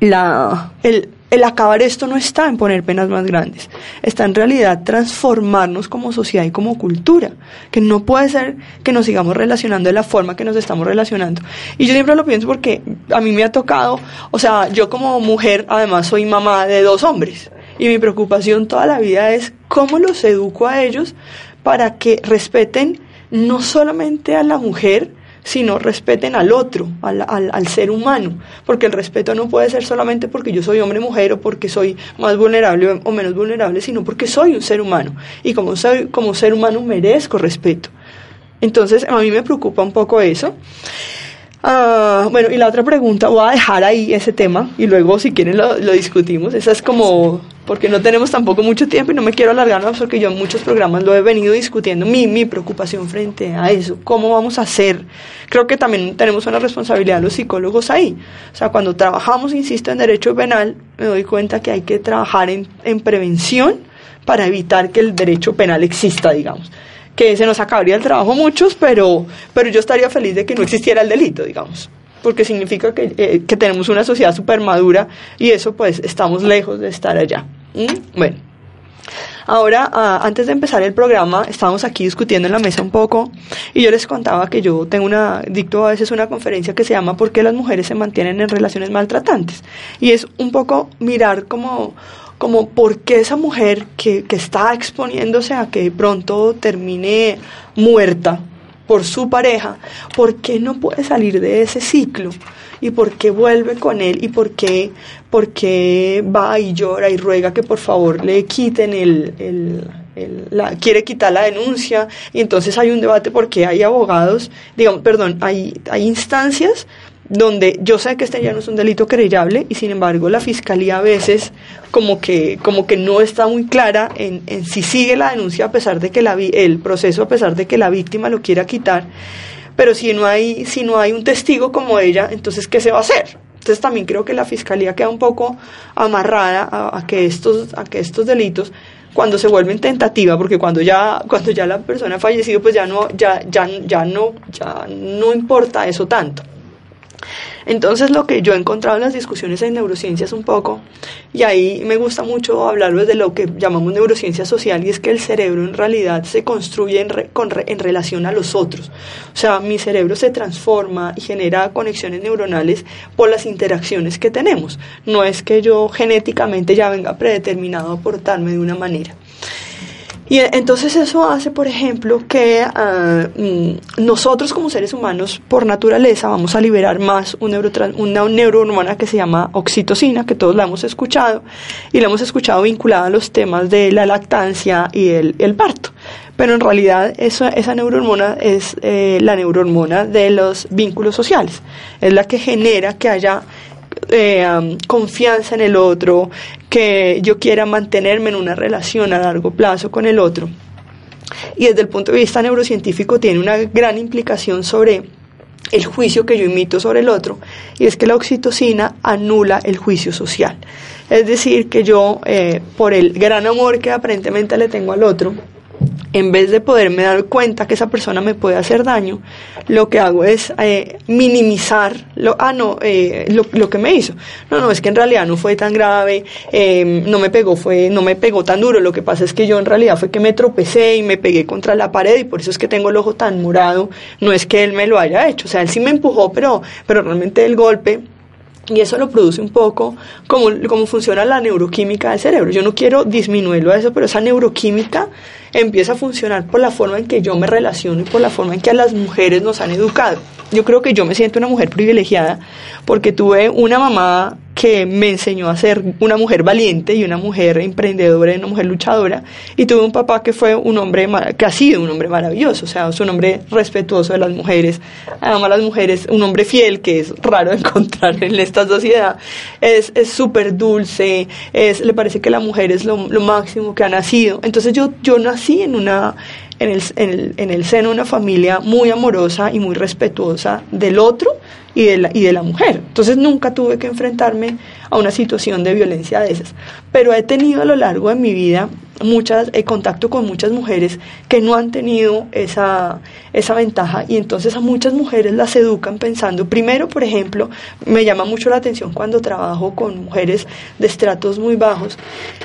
[0.01, 3.71] la, el, el acabar esto no está en poner penas más grandes,
[4.03, 7.31] está en realidad transformarnos como sociedad y como cultura,
[7.71, 11.43] que no puede ser que nos sigamos relacionando de la forma que nos estamos relacionando.
[11.79, 15.21] Y yo siempre lo pienso porque a mí me ha tocado, o sea, yo como
[15.21, 19.99] mujer además soy mamá de dos hombres y mi preocupación toda la vida es cómo
[19.99, 21.14] los educo a ellos
[21.62, 27.90] para que respeten no solamente a la mujer, sino respeten al otro, al, al, ser
[27.90, 31.68] humano, porque el respeto no puede ser solamente porque yo soy hombre mujer o porque
[31.68, 36.07] soy más vulnerable o menos vulnerable, sino porque soy un ser humano y como, soy,
[36.07, 37.90] como ser humano merezco respeto.
[38.61, 40.55] Entonces a mí me preocupa un poco eso.
[41.62, 45.33] Ah, bueno, y la otra pregunta, voy a dejar ahí ese tema y luego si
[45.33, 46.55] quieren lo, lo, discutimos.
[46.55, 49.99] Esa es como, porque no tenemos tampoco mucho tiempo y no me quiero alargar más
[49.99, 53.99] porque yo en muchos programas lo he venido discutiendo, mi, mi preocupación frente a eso,
[54.05, 55.05] cómo vamos a hacer.
[55.51, 58.16] Creo que también tenemos una responsabilidad los psicólogos ahí.
[58.55, 62.49] O sea, cuando trabajamos, insisto, en derecho penal, me doy cuenta que hay que trabajar
[62.49, 63.81] en, en prevención
[64.25, 66.70] para evitar que el derecho penal exista, digamos
[67.20, 70.62] que se nos acabaría el trabajo muchos, pero, pero yo estaría feliz de que no
[70.62, 71.90] existiera el delito, digamos,
[72.22, 75.06] porque significa que, eh, que tenemos una sociedad súper madura
[75.37, 77.44] y eso pues estamos lejos de estar allá.
[77.74, 78.16] ¿Mm?
[78.16, 78.37] Bueno.
[79.46, 83.30] Ahora, ah, antes de empezar el programa, estábamos aquí discutiendo en la mesa un poco
[83.74, 86.94] y yo les contaba que yo tengo una, dicto a veces una conferencia que se
[86.94, 89.62] llama ¿Por qué las mujeres se mantienen en relaciones maltratantes?
[90.00, 91.92] Y es un poco mirar como
[92.40, 97.37] como por qué esa mujer que, que está exponiéndose a que de pronto termine
[97.76, 98.40] muerta
[98.87, 99.76] por su pareja,
[100.16, 102.31] ¿por qué no puede salir de ese ciclo?
[102.81, 104.24] ¿Y por qué vuelve con él?
[104.24, 104.90] ¿Y por qué,
[105.29, 109.35] por qué va y llora y ruega que por favor le quiten el,
[110.16, 112.09] el, la, quiere quitar la denuncia?
[112.33, 116.87] Y entonces hay un debate porque hay abogados, digamos, perdón, hay, hay instancias
[117.31, 118.53] donde yo sé que este ya.
[118.53, 121.53] no es un delito querellable y sin embargo la fiscalía a veces
[121.93, 125.73] como que como que no está muy clara en, en si sigue la denuncia a
[125.73, 129.05] pesar de que la el proceso a pesar de que la víctima lo quiera quitar.
[129.77, 132.99] Pero si no hay si no hay un testigo como ella entonces qué se va
[132.99, 135.57] a hacer entonces también creo que la fiscalía queda un poco
[135.95, 138.73] amarrada a, que estos a que estos delitos
[139.14, 142.87] cuando se vuelven tentativa porque cuando ya cuando ya la persona ha fallecido pues ya
[142.87, 146.43] no ya ya ya no ya no importa eso tanto
[147.66, 150.81] entonces lo que yo he encontrado en las discusiones en neurociencias un poco,
[151.33, 155.11] y ahí me gusta mucho hablarles de lo que llamamos neurociencia social, y es que
[155.11, 157.11] el cerebro en realidad se construye en,
[157.66, 158.90] en relación a los otros.
[159.33, 162.85] O sea, mi cerebro se transforma y genera conexiones neuronales
[163.16, 164.79] por las interacciones que tenemos.
[165.07, 169.14] No es que yo genéticamente ya venga predeterminado a portarme de una manera.
[170.31, 176.55] Y entonces eso hace, por ejemplo, que mm, nosotros como seres humanos, por naturaleza, vamos
[176.55, 177.51] a liberar más un
[177.97, 181.43] una neurohormona que se llama oxitocina, que todos la hemos escuchado,
[181.90, 185.90] y la hemos escuchado vinculada a los temas de la lactancia y el, parto.
[186.37, 191.61] Pero en realidad esa, esa neurohormona es eh, la neurohormona de los vínculos sociales,
[192.01, 193.43] es la que genera que haya
[194.08, 196.30] eh, confianza en el otro,
[196.68, 200.48] que yo quiera mantenerme en una relación a largo plazo con el otro.
[201.56, 205.02] Y desde el punto de vista neurocientífico tiene una gran implicación sobre
[205.70, 207.38] el juicio que yo imito sobre el otro,
[207.78, 210.56] y es que la oxitocina anula el juicio social.
[211.08, 215.34] Es decir, que yo, eh, por el gran amor que aparentemente le tengo al otro,
[216.12, 219.21] en vez de poderme dar cuenta que esa persona me puede hacer daño,
[219.69, 224.14] lo que hago es eh, minimizar lo, ah, no, eh, lo, lo, que me hizo.
[224.51, 227.88] No, no, es que en realidad no fue tan grave, eh, no me pegó, fue,
[227.90, 228.81] no me pegó tan duro.
[228.81, 231.47] Lo que pasa es que yo en realidad fue que me tropecé y me pegué
[231.47, 233.90] contra la pared y por eso es que tengo el ojo tan morado.
[234.21, 236.62] No es que él me lo haya hecho, o sea, él sí me empujó, pero,
[236.87, 238.01] pero realmente el golpe
[238.70, 239.96] Y eso lo produce un poco
[240.28, 242.50] como, como funciona la neuroquímica del cerebro.
[242.52, 245.09] Yo no quiero disminuirlo a eso, pero esa neuroquímica
[245.52, 248.54] empieza a funcionar por la forma en que yo me relaciono y por la forma
[248.54, 250.18] en que a las mujeres nos han educado.
[250.52, 252.38] Yo creo que yo me siento una mujer privilegiada
[252.85, 257.58] porque tuve una mamá que me enseñó a ser una mujer valiente y una mujer
[257.58, 259.22] emprendedora y una mujer luchadora.
[259.56, 262.68] Y tuve un papá que fue un hombre, que ha sido un hombre maravilloso, o
[262.68, 264.80] sea, es un hombre respetuoso de las mujeres,
[265.20, 269.16] ama a las mujeres, un hombre fiel, que es raro encontrar en esta sociedad.
[269.60, 273.88] Es súper dulce, es, le parece que la mujer es lo, lo máximo que ha
[273.88, 274.40] nacido.
[274.42, 276.16] Entonces yo, yo nací en una
[276.61, 280.62] en el, en, el, en el seno de una familia muy amorosa y muy respetuosa
[280.70, 281.33] del otro
[281.75, 282.83] y de, la, y de la mujer.
[282.87, 284.59] Entonces nunca tuve que enfrentarme
[284.90, 286.55] a una situación de violencia de esas.
[286.92, 288.68] Pero he tenido a lo largo de mi vida
[289.02, 293.00] muchas, eh, contacto con muchas mujeres que no han tenido esa,
[293.32, 297.50] esa ventaja y entonces a muchas mujeres las educan pensando, primero, por ejemplo,
[297.86, 300.46] me llama mucho la atención cuando trabajo con mujeres
[300.78, 301.98] de estratos muy bajos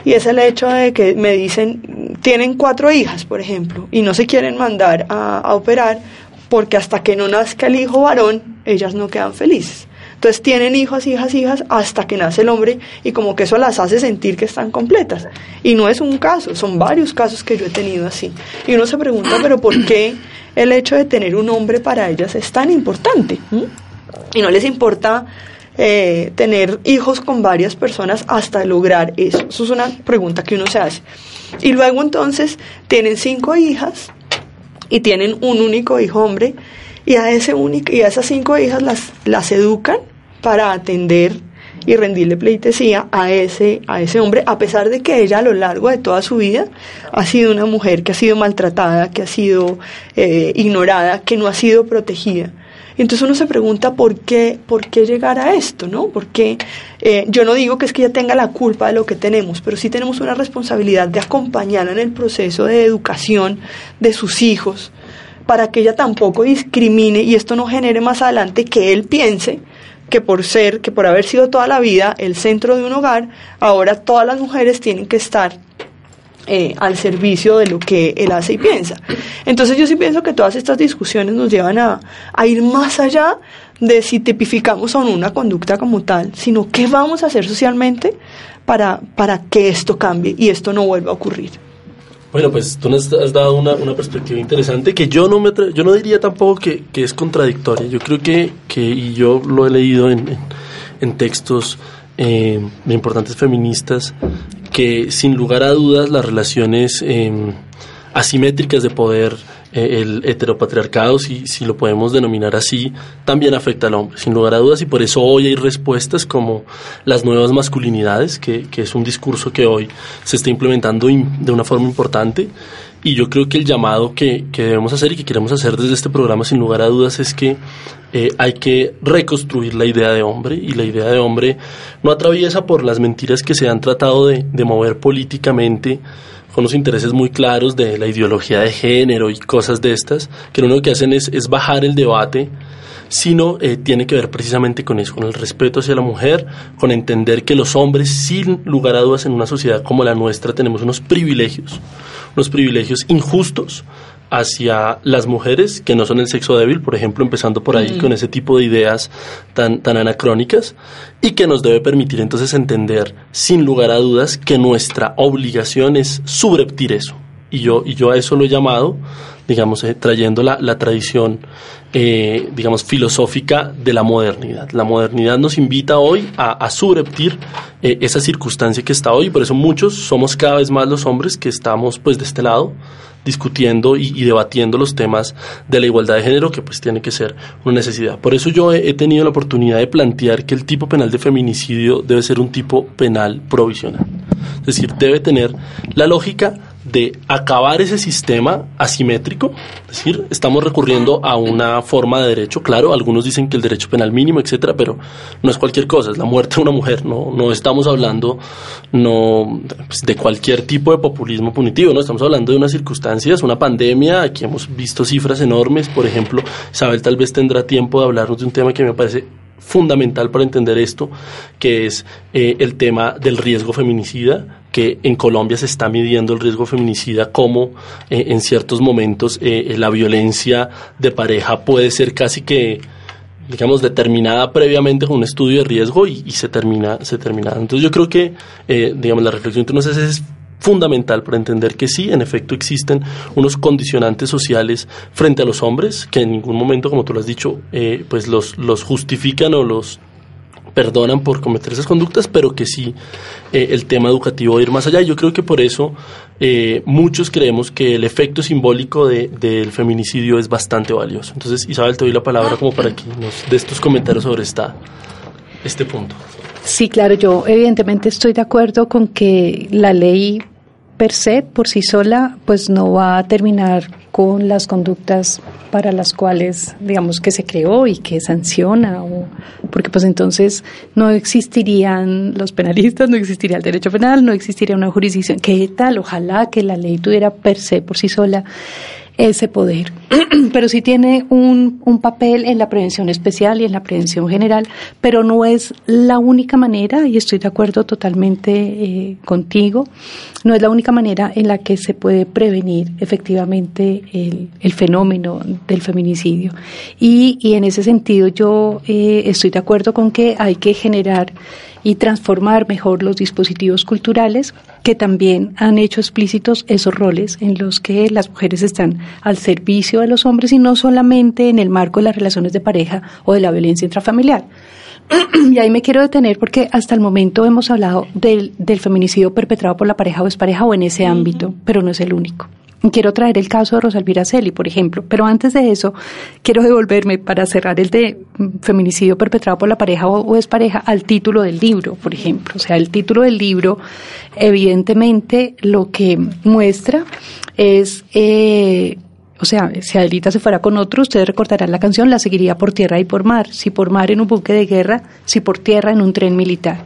[0.04, 4.14] y es el hecho de que me dicen, tienen cuatro hijas, por ejemplo, y no
[4.14, 6.00] se quieren mandar a, a operar
[6.50, 9.88] porque hasta que no nazca el hijo varón, ellas no quedan felices.
[10.26, 13.78] Entonces tienen hijos, hijas, hijas, hasta que nace el hombre y como que eso las
[13.78, 15.28] hace sentir que están completas.
[15.62, 18.32] Y no es un caso, son varios casos que yo he tenido así.
[18.66, 20.16] Y uno se pregunta, pero ¿por qué
[20.56, 23.38] el hecho de tener un hombre para ellas es tan importante?
[24.34, 25.28] Y no les importa
[25.78, 29.46] eh, tener hijos con varias personas hasta lograr eso.
[29.48, 31.04] Eso es una pregunta que uno se hace.
[31.62, 32.58] Y luego entonces
[32.88, 34.08] tienen cinco hijas
[34.90, 36.56] y tienen un único hijo hombre
[37.06, 40.00] y a, ese único, y a esas cinco hijas las, las educan
[40.46, 41.32] para atender
[41.88, 45.54] y rendirle pleitesía a ese, a ese hombre, a pesar de que ella a lo
[45.54, 46.68] largo de toda su vida
[47.12, 49.80] ha sido una mujer que ha sido maltratada, que ha sido
[50.16, 52.52] eh, ignorada, que no ha sido protegida.
[52.96, 56.10] Entonces uno se pregunta por qué, por qué llegar a esto, ¿no?
[56.10, 56.60] Porque
[57.02, 59.62] eh, yo no digo que es que ella tenga la culpa de lo que tenemos,
[59.62, 63.62] pero sí tenemos una responsabilidad de acompañarla en el proceso de educación
[64.00, 64.92] de sus hijos,
[65.48, 69.60] para que ella tampoco discrimine y esto no genere más adelante que él piense
[70.10, 73.30] que por ser, que por haber sido toda la vida el centro de un hogar,
[73.60, 75.58] ahora todas las mujeres tienen que estar
[76.48, 78.96] eh, al servicio de lo que él hace y piensa.
[79.46, 82.00] Entonces yo sí pienso que todas estas discusiones nos llevan a,
[82.34, 83.40] a ir más allá
[83.80, 88.16] de si tipificamos o no una conducta como tal, sino qué vamos a hacer socialmente
[88.66, 91.65] para, para que esto cambie y esto no vuelva a ocurrir.
[92.36, 95.86] Bueno, pues tú nos has dado una, una perspectiva interesante que yo no me yo
[95.86, 97.88] no diría tampoco que, que, es contradictoria.
[97.88, 100.38] Yo creo que, que y yo lo he leído en,
[101.00, 101.78] en, textos
[102.18, 104.14] eh, de importantes feministas,
[104.74, 107.32] que sin lugar a dudas las relaciones eh,
[108.16, 109.36] asimétricas de poder
[109.74, 112.94] eh, el heteropatriarcado, si, si lo podemos denominar así,
[113.26, 116.64] también afecta al hombre, sin lugar a dudas, y por eso hoy hay respuestas como
[117.04, 119.90] las nuevas masculinidades, que, que es un discurso que hoy
[120.24, 122.48] se está implementando de una forma importante.
[123.04, 125.94] Y yo creo que el llamado que, que, debemos hacer y que queremos hacer desde
[125.94, 127.58] este programa, sin lugar a dudas, es que
[128.14, 131.58] eh, hay que reconstruir la idea de hombre y la idea de hombre
[132.02, 136.00] no atraviesa por las mentiras que se han tratado de, de mover políticamente
[136.62, 140.68] unos intereses muy claros de la ideología de género y cosas de estas, que lo
[140.68, 142.50] único que hacen es, es bajar el debate,
[143.08, 146.46] sino eh, tiene que ver precisamente con eso, con el respeto hacia la mujer,
[146.80, 150.54] con entender que los hombres, sin lugar a dudas, en una sociedad como la nuestra,
[150.54, 151.80] tenemos unos privilegios,
[152.36, 153.84] unos privilegios injustos
[154.38, 158.00] hacia las mujeres que no son el sexo débil, por ejemplo, empezando por ahí mm.
[158.00, 159.10] con ese tipo de ideas
[159.54, 160.76] tan, tan anacrónicas,
[161.22, 166.22] y que nos debe permitir entonces entender, sin lugar a dudas, que nuestra obligación es
[166.26, 167.16] subreptir eso.
[167.52, 168.98] Y yo, y yo a eso lo he llamado,
[169.48, 171.40] digamos, eh, trayendo la, tradición,
[171.94, 174.72] eh, digamos, filosófica de la modernidad.
[174.72, 177.38] La modernidad nos invita hoy a, a subreptir
[177.82, 181.38] eh, esa circunstancia que está hoy, por eso muchos somos cada vez más los hombres
[181.38, 182.74] que estamos pues de este lado,
[183.26, 185.36] discutiendo y, y, debatiendo los temas
[185.68, 188.20] de la igualdad de género, que pues tiene que ser una necesidad.
[188.20, 192.02] Por eso yo he, tenido la oportunidad de plantear que el tipo penal de feminicidio
[192.02, 194.06] debe ser un tipo penal provisional.
[194.60, 195.54] Es decir, debe tener
[195.96, 196.54] la lógica
[196.86, 199.52] de acabar ese sistema asimétrico,
[199.90, 203.90] es decir, estamos recurriendo a una forma de derecho, claro, algunos dicen que el derecho
[203.90, 204.98] penal mínimo, etcétera, pero
[205.42, 208.38] no es cualquier cosa, es la muerte de una mujer, no, no estamos hablando
[208.92, 213.58] no, pues, de cualquier tipo de populismo punitivo, no estamos hablando de unas circunstancias, una
[213.58, 218.38] pandemia, aquí hemos visto cifras enormes, por ejemplo, Isabel tal vez tendrá tiempo de hablarnos
[218.38, 219.26] de un tema que me parece
[219.58, 221.10] fundamental para entender esto,
[221.58, 226.42] que es eh, el tema del riesgo feminicida, que en Colombia se está midiendo el
[226.42, 227.72] riesgo feminicida como
[228.10, 232.82] eh, en ciertos momentos eh, la violencia de pareja puede ser casi que
[233.48, 237.52] digamos, determinada previamente con un estudio de riesgo y, se termina, se termina.
[237.56, 238.34] Entonces yo creo que,
[238.68, 240.24] eh, digamos, la reflexión hace es
[240.60, 243.02] fundamental para entender que sí, en efecto, existen
[243.36, 247.28] unos condicionantes sociales frente a los hombres que en ningún momento, como tú lo has
[247.28, 250.02] dicho, eh, pues los, los justifican o los
[250.76, 252.94] perdonan por cometer esas conductas, pero que sí
[253.52, 255.02] eh, el tema educativo va a ir más allá.
[255.02, 255.94] Yo creo que por eso
[256.40, 261.34] eh, muchos creemos que el efecto simbólico de, del feminicidio es bastante valioso.
[261.34, 264.76] Entonces, Isabel, te doy la palabra como para que nos des tus comentarios sobre esta,
[265.64, 266.14] este punto.
[266.64, 270.42] Sí, claro, yo evidentemente estoy de acuerdo con que la ley
[270.98, 275.42] per se, por sí sola, pues no va a terminar con las conductas
[275.72, 279.28] para las cuales, digamos, que se creó y que sanciona, o,
[279.70, 280.64] porque pues entonces
[280.96, 285.40] no existirían los penalistas, no existiría el derecho penal, no existiría una jurisdicción.
[285.40, 285.98] ¿Qué tal?
[285.98, 288.46] Ojalá que la ley tuviera per se, por sí sola,
[289.18, 289.92] ese poder.
[290.54, 294.68] pero sí tiene un, un, papel en la prevención especial y en la prevención general,
[295.02, 299.86] pero no es la única manera, y estoy de acuerdo totalmente eh, contigo,
[300.44, 305.42] no es la única manera en la que se puede prevenir efectivamente el, el fenómeno
[305.68, 306.54] del feminicidio.
[307.00, 311.34] Y, y, en ese sentido yo eh, estoy de acuerdo con que hay que generar
[311.86, 317.80] y transformar mejor los dispositivos culturales que también han hecho explícitos esos roles en los
[317.80, 322.00] que las mujeres están al servicio de los hombres y no solamente en el marco
[322.00, 324.46] de las relaciones de pareja o de la violencia intrafamiliar.
[325.52, 329.78] y ahí me quiero detener porque hasta el momento hemos hablado del, del feminicidio perpetrado
[329.78, 332.48] por la pareja o expareja o en ese ámbito, pero no es el único.
[332.92, 335.94] Quiero traer el caso de Rosalvira Celi, por ejemplo, pero antes de eso
[336.44, 338.20] quiero devolverme para cerrar el de
[338.62, 342.54] feminicidio perpetrado por la pareja o, es pareja al título del libro, por ejemplo.
[342.56, 343.80] O sea, el título del libro
[344.36, 347.06] evidentemente lo que muestra
[347.58, 348.98] es eh,
[349.40, 352.72] o sea, si Adelita se fuera con otro, ustedes recordarán la canción, la seguiría por
[352.72, 353.52] tierra y por mar.
[353.52, 356.86] Si por mar en un buque de guerra, si por tierra en un tren militar.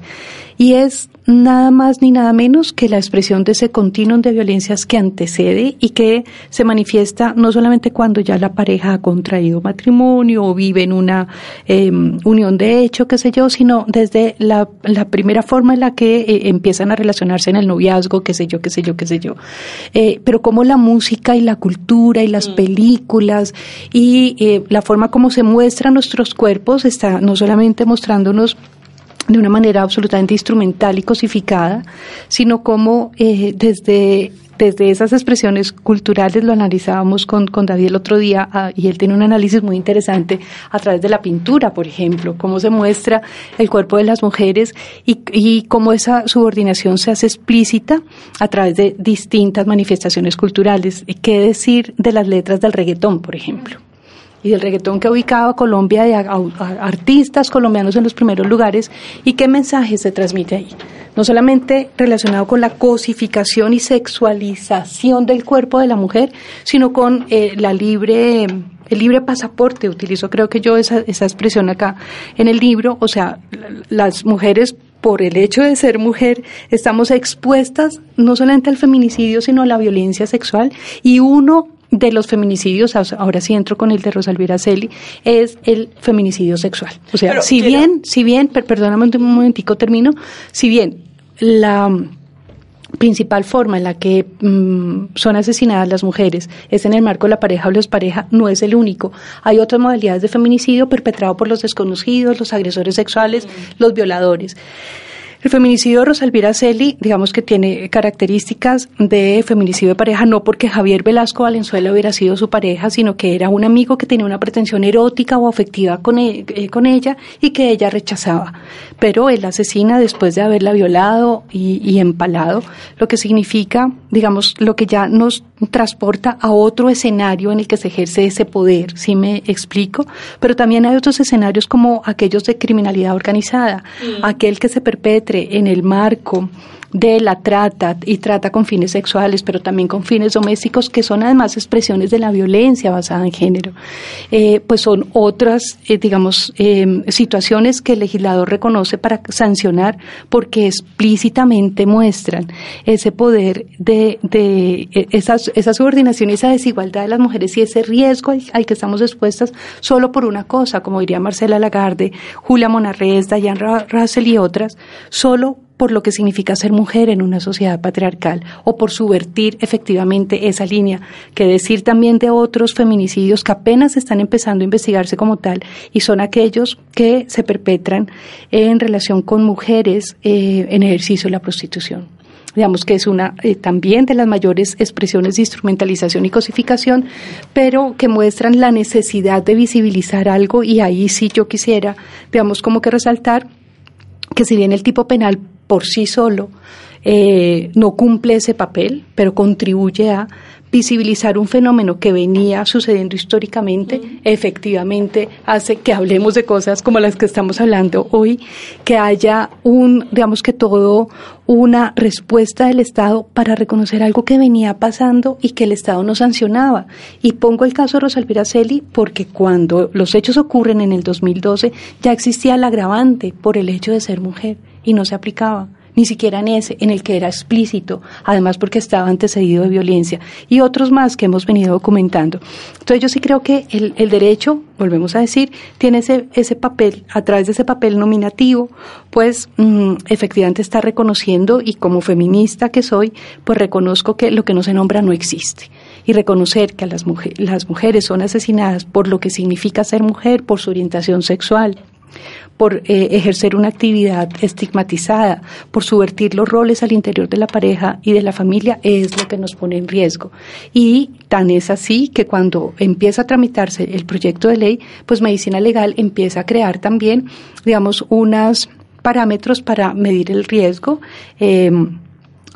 [0.59, 4.85] Y es nada más ni nada menos que la expresión de ese continuum de violencias
[4.85, 10.43] que antecede y que se manifiesta no solamente cuando ya la pareja ha contraído matrimonio
[10.43, 11.29] o vive en una
[11.65, 14.67] em, unión de hecho, qué sé yo, sino desde la,
[15.09, 18.61] primera forma en la que eh, empiezan a relacionarse en el noviazgo, qué sé yo,
[18.61, 19.35] qué sé yo, qué sé yo.
[19.93, 22.55] Eh, pero como la música y la cultura y las mm.
[22.55, 23.53] películas
[23.93, 28.57] y eh, la forma como se muestran nuestros cuerpos está no solamente mostrándonos
[29.33, 31.83] de una manera absolutamente instrumental y cosificada,
[32.27, 38.17] sino como eh, desde, desde esas expresiones culturales lo analizábamos con, con David el otro
[38.17, 40.39] día ah, y él tiene un análisis muy interesante
[40.71, 43.21] a través de la pintura, por ejemplo, cómo se muestra
[43.57, 44.73] el cuerpo de las mujeres
[45.05, 48.01] y, y cómo esa subordinación se hace explícita
[48.39, 51.05] a través de distintas manifestaciones culturales.
[51.21, 53.79] ¿Qué decir de las letras del reggaetón, por ejemplo?
[54.43, 58.91] Y del reggaetón que ha ubicado a Colombia de artistas colombianos en los primeros lugares
[59.23, 60.67] y qué mensaje se transmite ahí.
[61.15, 66.31] No solamente relacionado con la cosificación y sexualización del cuerpo de la mujer,
[66.63, 68.47] sino con eh, la libre
[68.89, 71.95] el libre pasaporte, utilizo creo que yo esa, esa expresión acá
[72.37, 73.37] en el libro, o sea,
[73.89, 79.61] las mujeres por el hecho de ser mujer, estamos expuestas no solamente al feminicidio, sino
[79.61, 80.71] a la violencia sexual
[81.03, 84.89] y uno de los feminicidios, ahora sí entro con el de Rosalvira Celi,
[85.23, 86.93] es el feminicidio sexual.
[87.13, 90.11] O sea, si bien, si bien, perdóname un momentico, termino,
[90.51, 91.03] si bien
[91.39, 91.89] la
[92.97, 97.31] principal forma en la que mm, son asesinadas las mujeres es en el marco de
[97.31, 99.11] la pareja o los pareja, no es el único.
[99.43, 104.57] Hay otras modalidades de feminicidio perpetrado por los desconocidos, los agresores sexuales, los violadores.
[105.41, 110.67] El feminicidio de Rosalvira Celi, digamos que tiene características de feminicidio de pareja, no porque
[110.67, 114.41] Javier Velasco Valenzuela hubiera sido su pareja, sino que era un amigo que tenía una
[114.41, 118.51] pretensión erótica o afectiva con, e, eh, con ella y que ella rechazaba.
[118.99, 122.61] Pero él asesina después de haberla violado y, y empalado,
[122.97, 127.77] lo que significa, digamos, lo que ya nos transporta a otro escenario en el que
[127.77, 130.05] se ejerce ese poder, si me explico?
[130.41, 133.85] Pero también hay otros escenarios como aquellos de criminalidad organizada,
[134.21, 136.49] aquel que se perpetra en el marco
[136.91, 141.23] de la trata y trata con fines sexuales, pero también con fines domésticos, que son
[141.23, 143.73] además expresiones de la violencia basada en género,
[144.31, 149.97] eh, pues son otras, eh, digamos, eh, situaciones que el legislador reconoce para sancionar
[150.29, 152.47] porque explícitamente muestran
[152.85, 157.83] ese poder de, de esas, esa subordinación y esa desigualdad de las mujeres y ese
[157.83, 163.27] riesgo al, que estamos expuestas solo por una cosa, como diría Marcela Lagarde, Julia Monarrez,
[163.29, 164.77] Diane Russell y otras,
[165.09, 170.49] solo por lo que significa ser mujer en una sociedad patriarcal o por subvertir efectivamente
[170.49, 170.99] esa línea.
[171.33, 175.61] Que decir también de otros feminicidios que apenas están empezando a investigarse como tal
[175.93, 178.11] y son aquellos que se perpetran
[178.51, 182.07] en relación con mujeres eh, en ejercicio de la prostitución
[182.55, 187.05] digamos que es una eh, también de las mayores expresiones de instrumentalización y cosificación,
[187.53, 191.95] pero que muestran la necesidad de visibilizar algo y ahí sí yo quisiera,
[192.33, 193.47] digamos, como que resaltar
[194.35, 195.39] que si bien el tipo penal
[195.69, 196.49] por sí solo
[197.05, 200.27] eh, no cumple ese papel, pero contribuye a
[200.71, 207.15] visibilizar un fenómeno que venía sucediendo históricamente, efectivamente hace que hablemos de cosas como las
[207.15, 208.39] que estamos hablando hoy,
[208.83, 211.09] que haya un, digamos que todo,
[211.45, 216.13] una respuesta del Estado para reconocer algo que venía pasando y que el Estado no
[216.13, 216.85] sancionaba.
[217.23, 221.71] Y pongo el caso de Rosalvira Celi porque cuando los hechos ocurren en el 2012
[222.01, 225.67] ya existía el agravante por el hecho de ser mujer y no se aplicaba
[225.99, 230.21] ni siquiera en ese, en el que era explícito, además porque estaba antecedido de violencia,
[230.47, 232.39] y otros más que hemos venido documentando.
[232.79, 237.03] Entonces yo sí creo que el, el derecho, volvemos a decir, tiene ese, ese papel,
[237.09, 238.69] a través de ese papel nominativo,
[239.09, 243.11] pues mm, efectivamente está reconociendo, y como feminista que soy,
[243.43, 245.69] pues reconozco que lo que no se nombra no existe
[246.05, 247.05] y reconocer que las,
[247.37, 251.77] las mujeres son asesinadas por lo que significa ser mujer, por su orientación sexual,
[252.59, 255.41] por eh, ejercer una actividad estigmatizada,
[255.71, 259.29] por subvertir los roles al interior de la pareja y de la familia, es lo
[259.29, 260.33] que nos pone en riesgo.
[260.73, 265.61] Y tan es así que cuando empieza a tramitarse el proyecto de ley, pues Medicina
[265.61, 267.29] Legal empieza a crear también,
[267.63, 268.69] digamos, unos
[269.01, 270.99] parámetros para medir el riesgo.
[271.39, 271.71] Eh,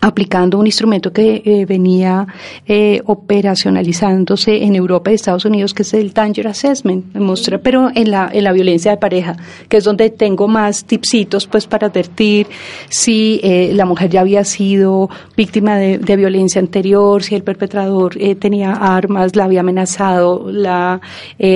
[0.03, 2.27] aplicando un instrumento que eh, venía
[2.67, 8.11] eh, operacionalizándose en Europa y Estados Unidos, que es el Danger Assessment, muestra, pero en
[8.11, 9.37] la, en la violencia de pareja,
[9.69, 12.47] que es donde tengo más tipsitos pues para advertir
[12.89, 18.17] si eh, la mujer ya había sido víctima de, de violencia anterior, si el perpetrador
[18.39, 20.99] tenía armas, la había amenazado, la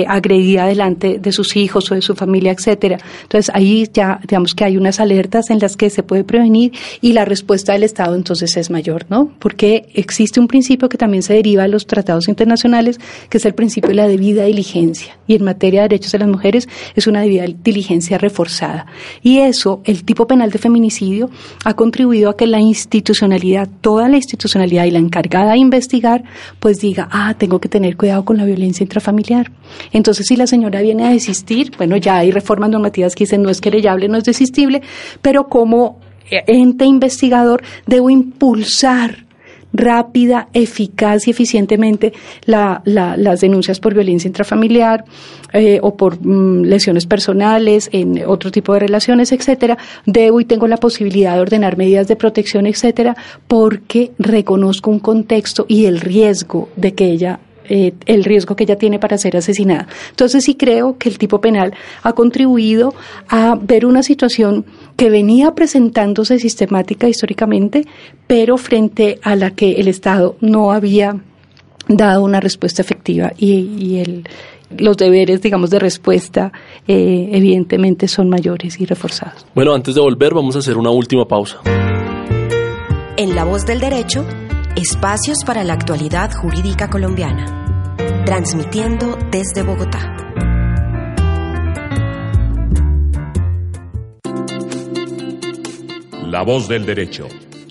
[0.06, 2.98] agredía delante de sus hijos o de su familia, etcétera.
[3.22, 6.72] Entonces ahí ya digamos que hay unas alertas en las que se puede prevenir
[7.02, 9.32] y la respuesta del Estado entonces es mayor, ¿no?
[9.38, 13.54] Porque existe un principio que también se deriva de los tratados internacionales, que es el
[13.54, 15.18] principio de la debida diligencia.
[15.26, 18.86] Y en materia de derechos de las mujeres es una debida diligencia reforzada.
[19.22, 21.30] Y eso, el tipo penal de feminicidio,
[21.64, 26.24] ha contribuido a que la institucionalidad, toda la institucionalidad y la encargada de investigar,
[26.60, 29.50] pues diga, ah, tengo que tener cuidado con la violencia intrafamiliar.
[29.92, 33.50] Entonces, si la señora viene a desistir, bueno, ya hay reformas normativas que dicen no
[33.50, 34.82] es querellable, no es desistible,
[35.22, 36.00] pero como
[36.30, 39.28] ente investigador, debo impulsar
[39.72, 42.12] rápida, eficaz y eficientemente
[42.46, 45.04] las denuncias por violencia intrafamiliar
[45.52, 49.78] eh, o por mm, lesiones personales en otro tipo de relaciones, etcétera.
[50.06, 53.16] Debo y tengo la posibilidad de ordenar medidas de protección, etcétera,
[53.46, 58.76] porque reconozco un contexto y el riesgo de que ella eh, el riesgo que ella
[58.76, 59.88] tiene para ser asesinada.
[60.08, 62.94] Entonces sí creo que el tipo penal ha contribuido
[63.28, 64.64] a ver una situación
[64.98, 67.86] que venía presentándose sistemática históricamente,
[68.26, 71.22] pero frente a la que el Estado no había
[71.86, 74.28] dado una respuesta efectiva y, el,
[74.76, 76.52] los deberes, digamos, de respuesta,
[76.88, 79.46] eh, evidentemente son mayores y reforzados.
[79.54, 81.60] Bueno, antes de volver, vamos a hacer una última pausa.
[83.16, 84.26] En La Voz del Derecho,
[84.74, 87.58] espacios para la actualidad jurídica colombiana
[88.28, 90.27] transmitiendo desde Bogotá.
[96.28, 97.26] La voz del derecho,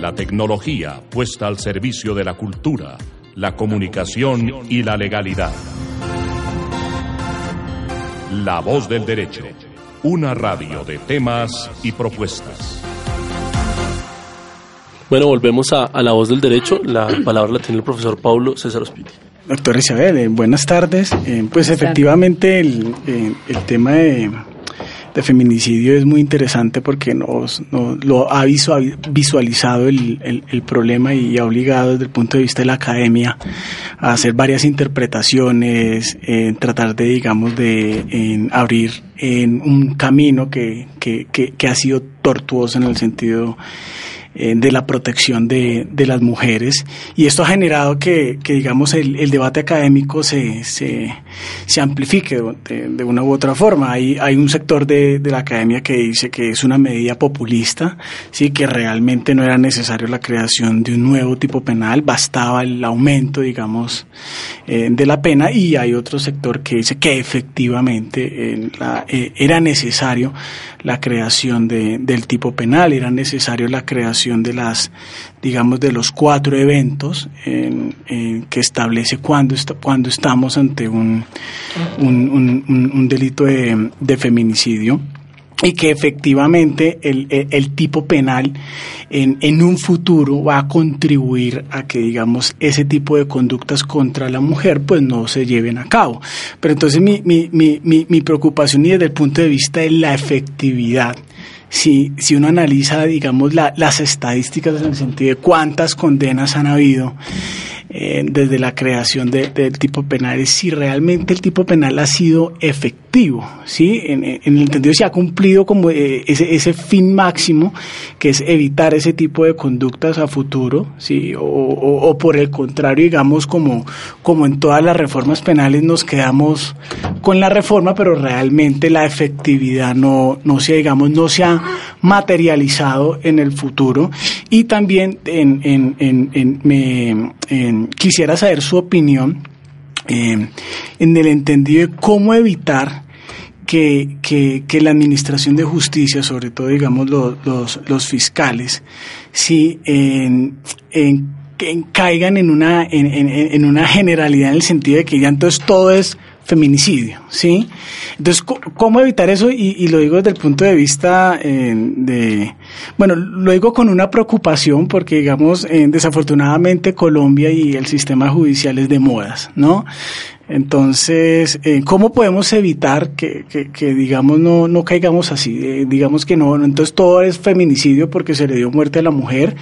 [0.00, 2.96] La tecnología puesta al servicio de la cultura,
[3.34, 5.52] la comunicación y la legalidad.
[8.32, 9.44] La Voz del Derecho.
[10.02, 12.82] Una radio de temas y propuestas.
[15.10, 16.80] Bueno, volvemos a, La Voz del Derecho.
[16.82, 19.12] La palabra la tiene el profesor Pablo César Ospiti.
[19.46, 21.12] Doctor Isabel, eh, buenas tardes.
[21.26, 24.30] Eh, pues efectivamente el, eh, el, tema de
[25.14, 31.44] de feminicidio es muy interesante porque nos, lo ha visualizado el, el, problema y ha
[31.44, 33.36] obligado desde el punto de vista de la academia
[33.98, 36.18] a hacer varias interpretaciones,
[36.58, 42.02] tratar de, digamos, de en abrir en un camino que, que, que, que ha sido
[42.22, 43.56] tortuoso en el sentido
[44.32, 46.84] eh, de la protección de, de, las mujeres.
[47.16, 51.12] Y esto ha generado que, que digamos, el, el, debate académico se, se,
[51.66, 53.90] se amplifique de, una u otra forma.
[53.90, 57.98] Hay, hay un sector de, de, la academia que dice que es una medida populista,
[58.30, 62.84] sí que realmente no era necesario la creación de un nuevo tipo penal, bastaba el
[62.84, 64.06] aumento, digamos,
[64.68, 65.50] eh, de la pena.
[65.50, 68.54] Y hay otro sector que dice que efectivamente
[69.08, 70.32] eh, era necesario
[70.82, 74.90] la creación de, del tipo penal, era necesario la creación de las,
[75.42, 81.24] digamos, de los cuatro eventos en, en que establece cuando, está, cuando estamos ante un,
[81.98, 85.00] un, delito de, de feminicidio
[85.62, 88.52] y que efectivamente el, el, tipo penal
[89.10, 94.30] en, en, un futuro va a contribuir a que digamos ese tipo de conductas contra
[94.30, 96.20] la mujer pues no se lleven a cabo.
[96.60, 100.14] Pero entonces mi, mi, mi, mi preocupación y desde el punto de vista de la
[100.14, 101.16] efectividad
[101.70, 106.66] si, si uno analiza, digamos, la, las estadísticas en el sentido de cuántas condenas han
[106.66, 107.14] habido,
[107.88, 112.06] eh, desde la creación de, del tipo penal es si realmente el tipo penal ha
[112.06, 113.00] sido efectivo,
[113.64, 114.02] ¿sí?
[114.04, 117.74] En, el entendido si ha cumplido como eh, ese, ese fin máximo,
[118.18, 121.34] que es evitar ese tipo de conductas a futuro, ¿sí?
[121.34, 123.84] O, o, por el contrario, digamos, como,
[124.22, 126.76] como en todas las reformas penales nos quedamos
[127.20, 131.60] con la reforma, pero realmente la efectividad no, no se, digamos, no se ha
[132.02, 134.10] materializado en el futuro.
[134.50, 137.32] Y también en, en, en, en me,
[137.96, 139.42] quisiera saber su opinión
[140.08, 140.48] eh,
[140.98, 143.04] en el entendido de cómo evitar
[143.66, 148.82] que, que, que, la administración de justicia, sobre todo digamos los, los, fiscales,
[149.30, 150.58] si en,
[150.90, 151.28] en,
[151.92, 155.92] caigan en una, en, en, una generalidad en el sentido de que ya entonces todo
[155.92, 156.18] es
[156.50, 157.68] feminicidio, ¿sí?
[158.18, 159.52] Entonces, ¿cómo evitar eso?
[159.52, 162.56] Y, y, lo digo desde el punto de vista eh, de,
[162.98, 168.80] bueno, lo digo con una preocupación porque, digamos, eh, desafortunadamente Colombia y el sistema judicial
[168.80, 169.84] es de modas, ¿no?
[170.48, 175.60] Entonces, eh, ¿cómo podemos evitar que, que, que, digamos, no, no caigamos así?
[175.62, 179.12] Eh, digamos que no, entonces todo es feminicidio porque se le dio muerte a la
[179.12, 179.54] mujer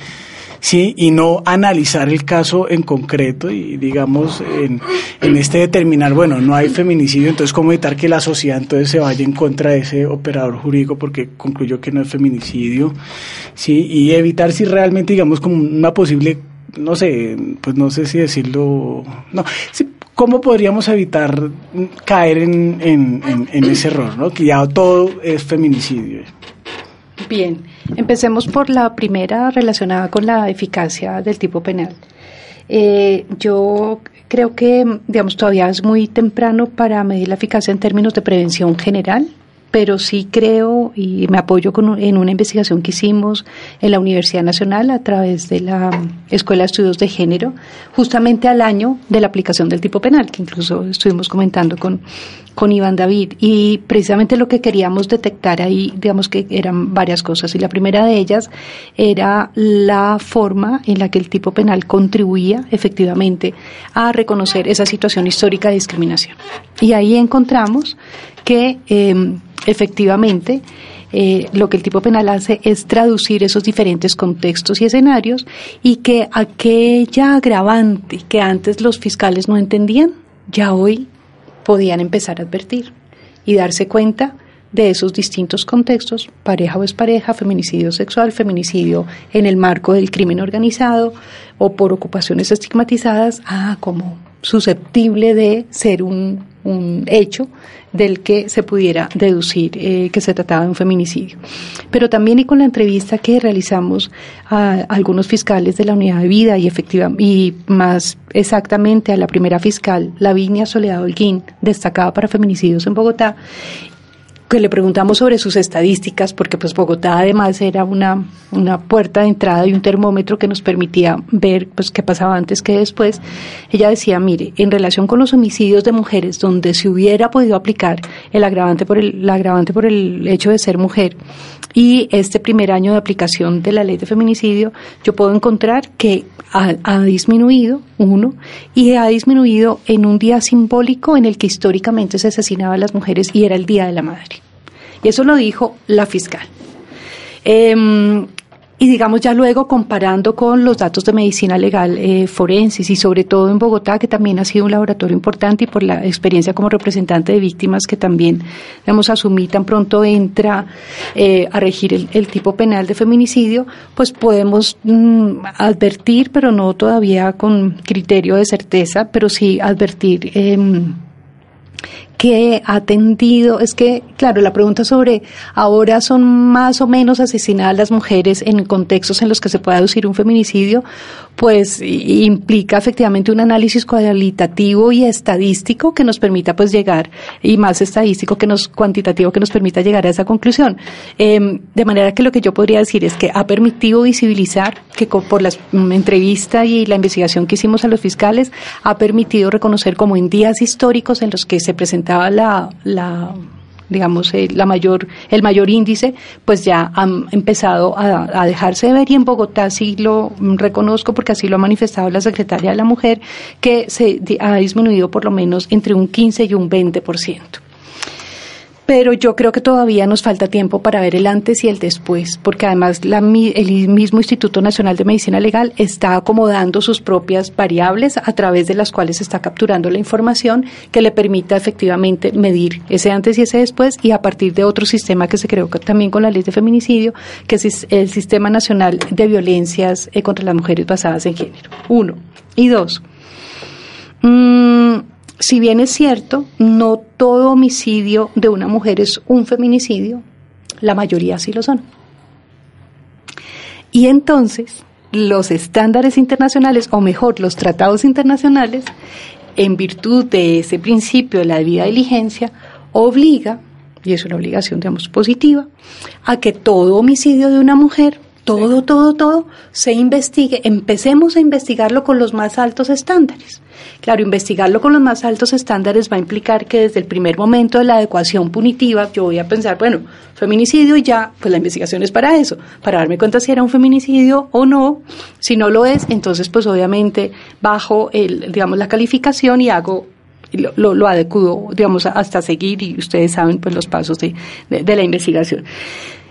[0.60, 4.80] sí, y no analizar el caso en concreto y digamos en,
[5.20, 9.00] en este determinar, bueno, no hay feminicidio, entonces cómo evitar que la sociedad entonces se
[9.00, 12.94] vaya en contra de ese operador jurídico porque concluyó que no es feminicidio,
[13.54, 16.38] sí, y evitar si realmente digamos como una posible
[16.76, 19.02] no sé, pues no sé si decirlo,
[19.32, 21.50] no, sí, ¿cómo podríamos evitar
[22.04, 24.30] caer en, en, en, en ese error, ¿no?
[24.30, 26.22] que ya todo es feminicidio?
[27.28, 27.62] Bien,
[27.96, 31.94] empecemos por la primera relacionada con la eficacia del tipo penal.
[32.68, 38.14] Eh, yo creo que, digamos, todavía es muy temprano para medir la eficacia en términos
[38.14, 39.28] de prevención general
[39.70, 43.44] pero sí creo y me apoyo con, en una investigación que hicimos
[43.80, 45.90] en la Universidad Nacional a través de la
[46.30, 47.52] Escuela de Estudios de Género,
[47.94, 52.00] justamente al año de la aplicación del tipo penal, que incluso estuvimos comentando con,
[52.54, 53.34] con Iván David.
[53.38, 57.54] Y precisamente lo que queríamos detectar ahí, digamos que eran varias cosas.
[57.54, 58.50] Y la primera de ellas
[58.96, 63.54] era la forma en la que el tipo penal contribuía efectivamente
[63.94, 66.36] a reconocer esa situación histórica de discriminación.
[66.80, 67.96] Y ahí encontramos
[68.44, 69.14] que eh,
[69.66, 70.62] efectivamente
[71.12, 75.46] eh, lo que el tipo penal hace es traducir esos diferentes contextos y escenarios
[75.82, 80.12] y que aquella agravante que antes los fiscales no entendían,
[80.50, 81.08] ya hoy
[81.64, 82.92] podían empezar a advertir
[83.46, 84.34] y darse cuenta
[84.72, 90.40] de esos distintos contextos, pareja o pareja, feminicidio sexual, feminicidio en el marco del crimen
[90.40, 91.14] organizado
[91.56, 97.48] o por ocupaciones estigmatizadas, ah, como susceptible de ser un, un hecho
[97.92, 101.38] del que se pudiera deducir eh, que se trataba de un feminicidio.
[101.90, 104.10] Pero también y con la entrevista que realizamos
[104.48, 109.26] a, algunos fiscales de la unidad de vida y efectiva y más exactamente a la
[109.26, 113.36] primera fiscal, Lavinia Soledad Holguín, destacada para feminicidios en Bogotá,
[114.48, 119.28] que le preguntamos sobre sus estadísticas, porque pues Bogotá además era una, una puerta de
[119.28, 123.20] entrada y un termómetro que nos permitía ver pues qué pasaba antes que después,
[123.70, 128.00] ella decía, mire, en relación con los homicidios de mujeres, donde se hubiera podido aplicar
[128.32, 131.16] el agravante por el, el agravante por el hecho de ser mujer,
[131.74, 134.72] y este primer año de aplicación de la ley de feminicidio,
[135.04, 138.34] yo puedo encontrar que ha, disminuido, uno,
[138.74, 142.94] y ha disminuido en un día simbólico en el que históricamente se asesinaba a las
[142.94, 144.37] mujeres y era el Día de la Madre.
[145.02, 146.46] Y eso lo dijo la fiscal.
[147.44, 148.26] Em,
[148.80, 153.24] y digamos ya luego comparando con los datos de medicina legal eh, forenses y sobre
[153.24, 156.68] todo en Bogotá, que también ha sido un laboratorio importante y por la experiencia como
[156.68, 158.40] representante de víctimas que también,
[158.84, 160.66] digamos, asumí tan pronto entra
[161.16, 167.32] eh, a regir el, tipo penal de feminicidio, pues podemos mm, advertir, pero no todavía
[167.32, 170.30] con criterio de certeza, pero sí advertir.
[170.34, 170.56] Eh,
[172.18, 175.22] que ha tendido, es que, claro, la pregunta sobre
[175.54, 179.78] ahora son más o menos asesinadas las mujeres en contextos en los que se puede
[179.78, 180.82] aducir un feminicidio,
[181.36, 187.08] pues implica efectivamente un análisis cualitativo y estadístico que nos permita pues llegar,
[187.40, 190.76] y más estadístico que nos, cuantitativo que nos permita llegar a esa conclusión.
[191.18, 195.06] Em, de manera que lo que yo podría decir es que ha permitido visibilizar que
[195.06, 198.50] por la mm, entrevista y la investigación que hicimos a los fiscales,
[198.82, 201.72] ha permitido reconocer como en días históricos en los que se
[202.08, 203.34] presentaba la, la
[203.90, 209.14] digamos, la mayor, el mayor índice, pues ya han empezado a, dejarse de ver y
[209.14, 213.20] en Bogotá sí lo reconozco porque así lo ha manifestado la secretaria de la Mujer,
[213.60, 217.67] que se ha disminuido por lo menos entre un 15 y un 20%
[218.88, 222.40] pero yo creo que todavía nos falta tiempo para ver el antes y el después,
[222.42, 228.16] porque además la, el mismo Instituto Nacional de Medicina Legal está acomodando sus propias variables
[228.16, 233.10] a través de las cuales está capturando la información que le permita efectivamente medir ese
[233.10, 236.22] antes y ese después y a partir de otro sistema que se creó también con
[236.22, 237.12] la ley de feminicidio,
[237.46, 241.68] que es el Sistema Nacional de Violencias eh, contra las Mujeres basadas en género.
[241.90, 242.14] Uno.
[242.56, 243.02] Y dos.
[244.22, 244.77] Mm,
[245.38, 250.22] si bien es cierto, no todo homicidio de una mujer es un feminicidio,
[250.80, 251.82] la mayoría sí lo son.
[253.92, 258.84] Y entonces, los estándares internacionales, o mejor, los tratados internacionales,
[259.56, 262.52] en virtud de ese principio de la debida diligencia,
[262.92, 263.60] obliga,
[264.04, 265.66] y es una obligación, digamos, positiva,
[266.24, 272.02] a que todo homicidio de una mujer todo, todo, todo se investigue, empecemos a investigarlo
[272.02, 273.60] con los más altos estándares.
[274.00, 277.76] Claro, investigarlo con los más altos estándares va a implicar que desde el primer momento
[277.76, 280.00] de la adecuación punitiva yo voy a pensar, bueno,
[280.34, 283.68] feminicidio y ya, pues la investigación es para eso, para darme cuenta si era un
[283.68, 285.02] feminicidio o no.
[285.40, 290.06] Si no lo es, entonces pues obviamente bajo el, digamos, la calificación y hago
[290.52, 294.34] lo, lo, lo adecuo, digamos, hasta seguir y ustedes saben pues los pasos de,
[294.70, 295.64] de la investigación.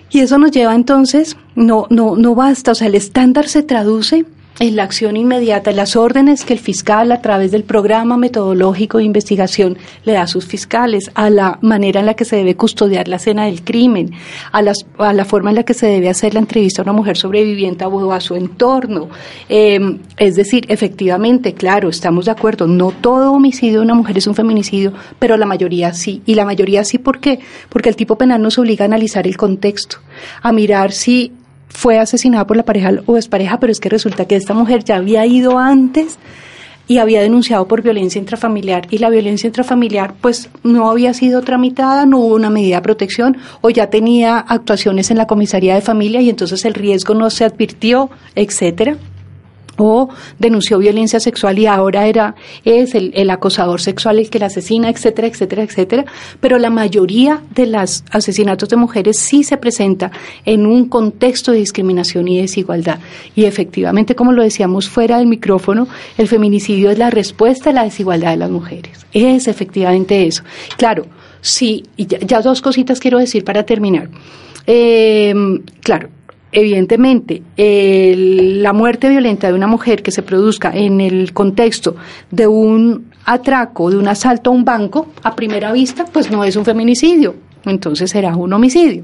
[0.10, 4.26] Y eso nos lleva entonces, no, no, no basta, o sea, el estándar se traduce
[4.60, 9.04] en la acción inmediata, las órdenes que el fiscal a través del programa metodológico de
[9.04, 13.08] investigación le da a sus fiscales, a la manera en la que se debe custodiar
[13.08, 14.12] la escena del crimen,
[14.52, 16.94] a, las, a la forma en la que se debe hacer la entrevista a una
[16.94, 19.10] mujer sobreviviente o a su entorno.
[19.48, 24.28] Em, es decir, efectivamente, claro, estamos de acuerdo, no todo homicidio de una mujer es
[24.28, 26.24] un feminicidio, pero la mayoría sí.
[26.26, 27.40] Y la mayoría sí, ¿por qué?
[27.70, 29.98] Porque el tipo penal nos obliga a analizar el contexto,
[30.42, 31.32] a mirar si
[31.78, 34.96] fue asesinada por la pareja o pareja, pero es que resulta que esta mujer ya
[34.96, 36.18] había ido antes
[36.88, 42.08] y había denunciado por violencia intrafamiliar y la violencia intrafamiliar pues no había sido tramitada,
[42.08, 46.20] no hubo una medida de protección o ya tenía actuaciones en la comisaría de familia
[46.20, 48.98] y entonces el riesgo no se advirtió, etcétera
[49.78, 50.10] o
[50.40, 55.28] denunció violencia sexual y ahora era es el, acosador sexual el que la asesina, etcétera,
[55.28, 56.06] etcétera, etcétera.
[56.40, 60.12] Pero la mayoría de los asesinatos de mujeres sí se presenta
[60.46, 63.00] en un contexto de discriminación y desigualdad.
[63.36, 67.84] Y efectivamente, como lo decíamos fuera del micrófono, el feminicidio es la respuesta a la
[67.84, 69.06] desigualdad de las mujeres.
[69.14, 70.44] Es efectivamente eso.
[70.78, 71.06] Claro,
[71.42, 74.10] sí, y ya, dos cositas quiero decir para terminar.
[74.66, 75.34] Eh,
[75.82, 76.10] claro,
[76.52, 81.96] evidentemente, la muerte violenta de una mujer que se produzca en el contexto
[82.32, 86.56] de un atraco, de un asalto a un banco, a primera vista, pues no es
[86.56, 87.36] un feminicidio,
[87.66, 89.04] entonces será un homicidio.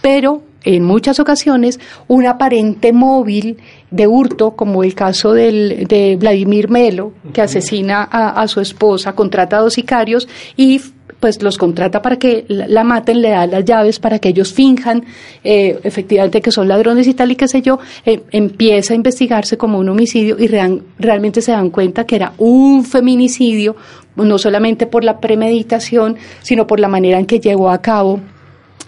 [0.00, 3.58] Pero en muchas ocasiones, un aparente móvil
[3.90, 9.14] de hurto, como el caso del, de Vladimir Melo, que asesina a, a su esposa,
[9.14, 10.80] contrata a dos sicarios y
[11.22, 15.04] pues los contrata para que la maten, le da las llaves para que ellos finjan
[15.44, 19.56] eh, efectivamente que son ladrones y tal y qué sé yo, eh, empieza a investigarse
[19.56, 23.76] como un homicidio y realmente se dan cuenta que era un feminicidio,
[24.16, 28.18] no solamente por la premeditación, sino por la manera en que llevó a cabo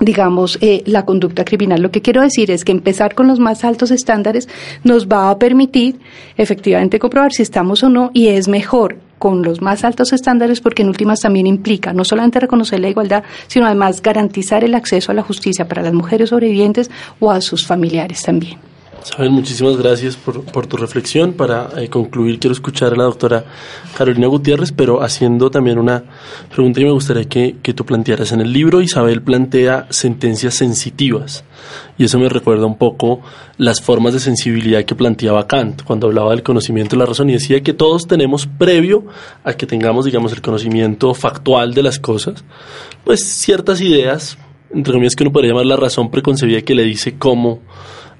[0.01, 1.80] digamos, eh, la conducta criminal.
[1.80, 4.49] Lo que quiero decir es que empezar con los más altos estándares
[4.82, 6.01] nos va a permitir
[6.37, 10.83] efectivamente comprobar si estamos o no y es mejor con los más altos estándares porque
[10.83, 15.14] en últimas también implica no solamente reconocer la igualdad, sino además garantizar el acceso a
[15.14, 18.74] la justicia para las mujeres sobrevivientes o a sus familiares también.
[19.05, 21.35] Isabel, muchísimas gracias por, por tu reflexión.
[21.35, 23.45] Para eh, concluir, quiero escuchar a la doctora
[23.99, 26.05] Carolina Gutiérrez, pero haciendo también una
[26.51, 28.33] pregunta que me gustaría que, que tú plantearas.
[28.33, 31.45] En el libro, Isabel plantea sentencias sensitivas,
[31.99, 33.21] y eso me recuerda un poco
[33.59, 37.35] las formas de sensibilidad que planteaba Kant cuando hablaba del conocimiento de la razón y
[37.35, 39.05] decía que todos tenemos previo
[39.45, 42.43] a que tengamos, digamos, el conocimiento factual de las cosas,
[43.05, 44.39] pues ciertas ideas,
[44.73, 47.61] entre comillas que uno podría llamar la razón preconcebida que le dice cómo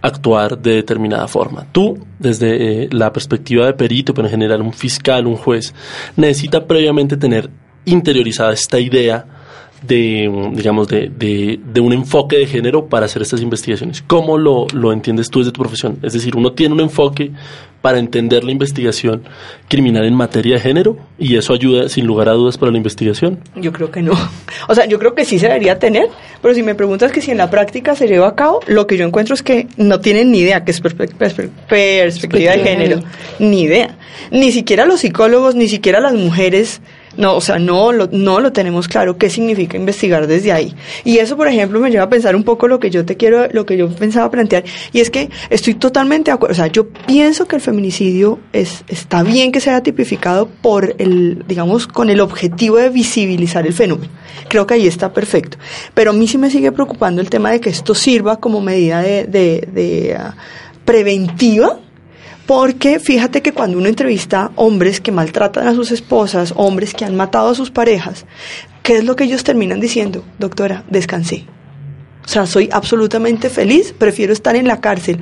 [0.05, 1.67] actuar de determinada forma.
[1.73, 5.75] Tú, desde eh, la perspectiva de perito, pero en general un fiscal, un juez,
[6.15, 7.49] necesita previamente tener
[7.87, 9.25] interiorizada esta idea
[9.87, 14.03] de, digamos, de, de, de, un enfoque de género para hacer estas investigaciones.
[14.07, 15.99] ¿Cómo lo, lo entiendes tú desde tu profesión?
[16.03, 17.33] Es decir, uno tiene un enfoque
[17.85, 19.25] para entender la investigación
[19.69, 23.41] criminal en materia de género y eso ayuda sin lugar a dudas para la investigación?
[23.57, 24.15] Yo creo que no.
[24.69, 26.09] O sea, yo creo que sí se debería tener,
[26.41, 28.97] pero si me preguntas que si en la práctica se lleva a cabo, lo que
[28.97, 33.01] yo encuentro es que no tienen ni idea que es perspectiva de género,
[33.39, 33.99] ni idea.
[34.31, 36.81] Ni siquiera los psicólogos, ni siquiera las mujeres
[37.17, 40.75] no, o sea, no lo, no lo tenemos claro qué significa investigar desde ahí.
[41.05, 43.49] Y eso, por ejemplo, me lleva a pensar un poco lo que yo te quiero,
[43.53, 44.65] lo que yo pensaba plantear.
[44.93, 46.53] Y es que estoy totalmente de acuerdo.
[46.53, 51.45] O sea, yo pienso que el feminicidio es, está bien que sea tipificado por el,
[51.47, 54.13] digamos, con el objetivo de visibilizar el fenómeno.
[54.49, 55.59] Creo que ahí está perfecto.
[55.95, 59.01] Pero a mí sí me sigue preocupando el tema de que esto sirva como medida
[59.03, 60.33] de, de, de uh,
[60.85, 61.79] preventiva
[62.47, 67.17] porque fíjate que cuando uno entrevista hombres que maltratan a sus esposas, hombres que han
[67.17, 68.27] matado a sus parejas,
[68.83, 70.25] ¿qué es lo que ellos terminan diciendo?
[70.39, 71.47] Doctora, descansé.
[72.25, 75.19] O sea, soy absolutamente feliz, prefiero estar en la cárcel,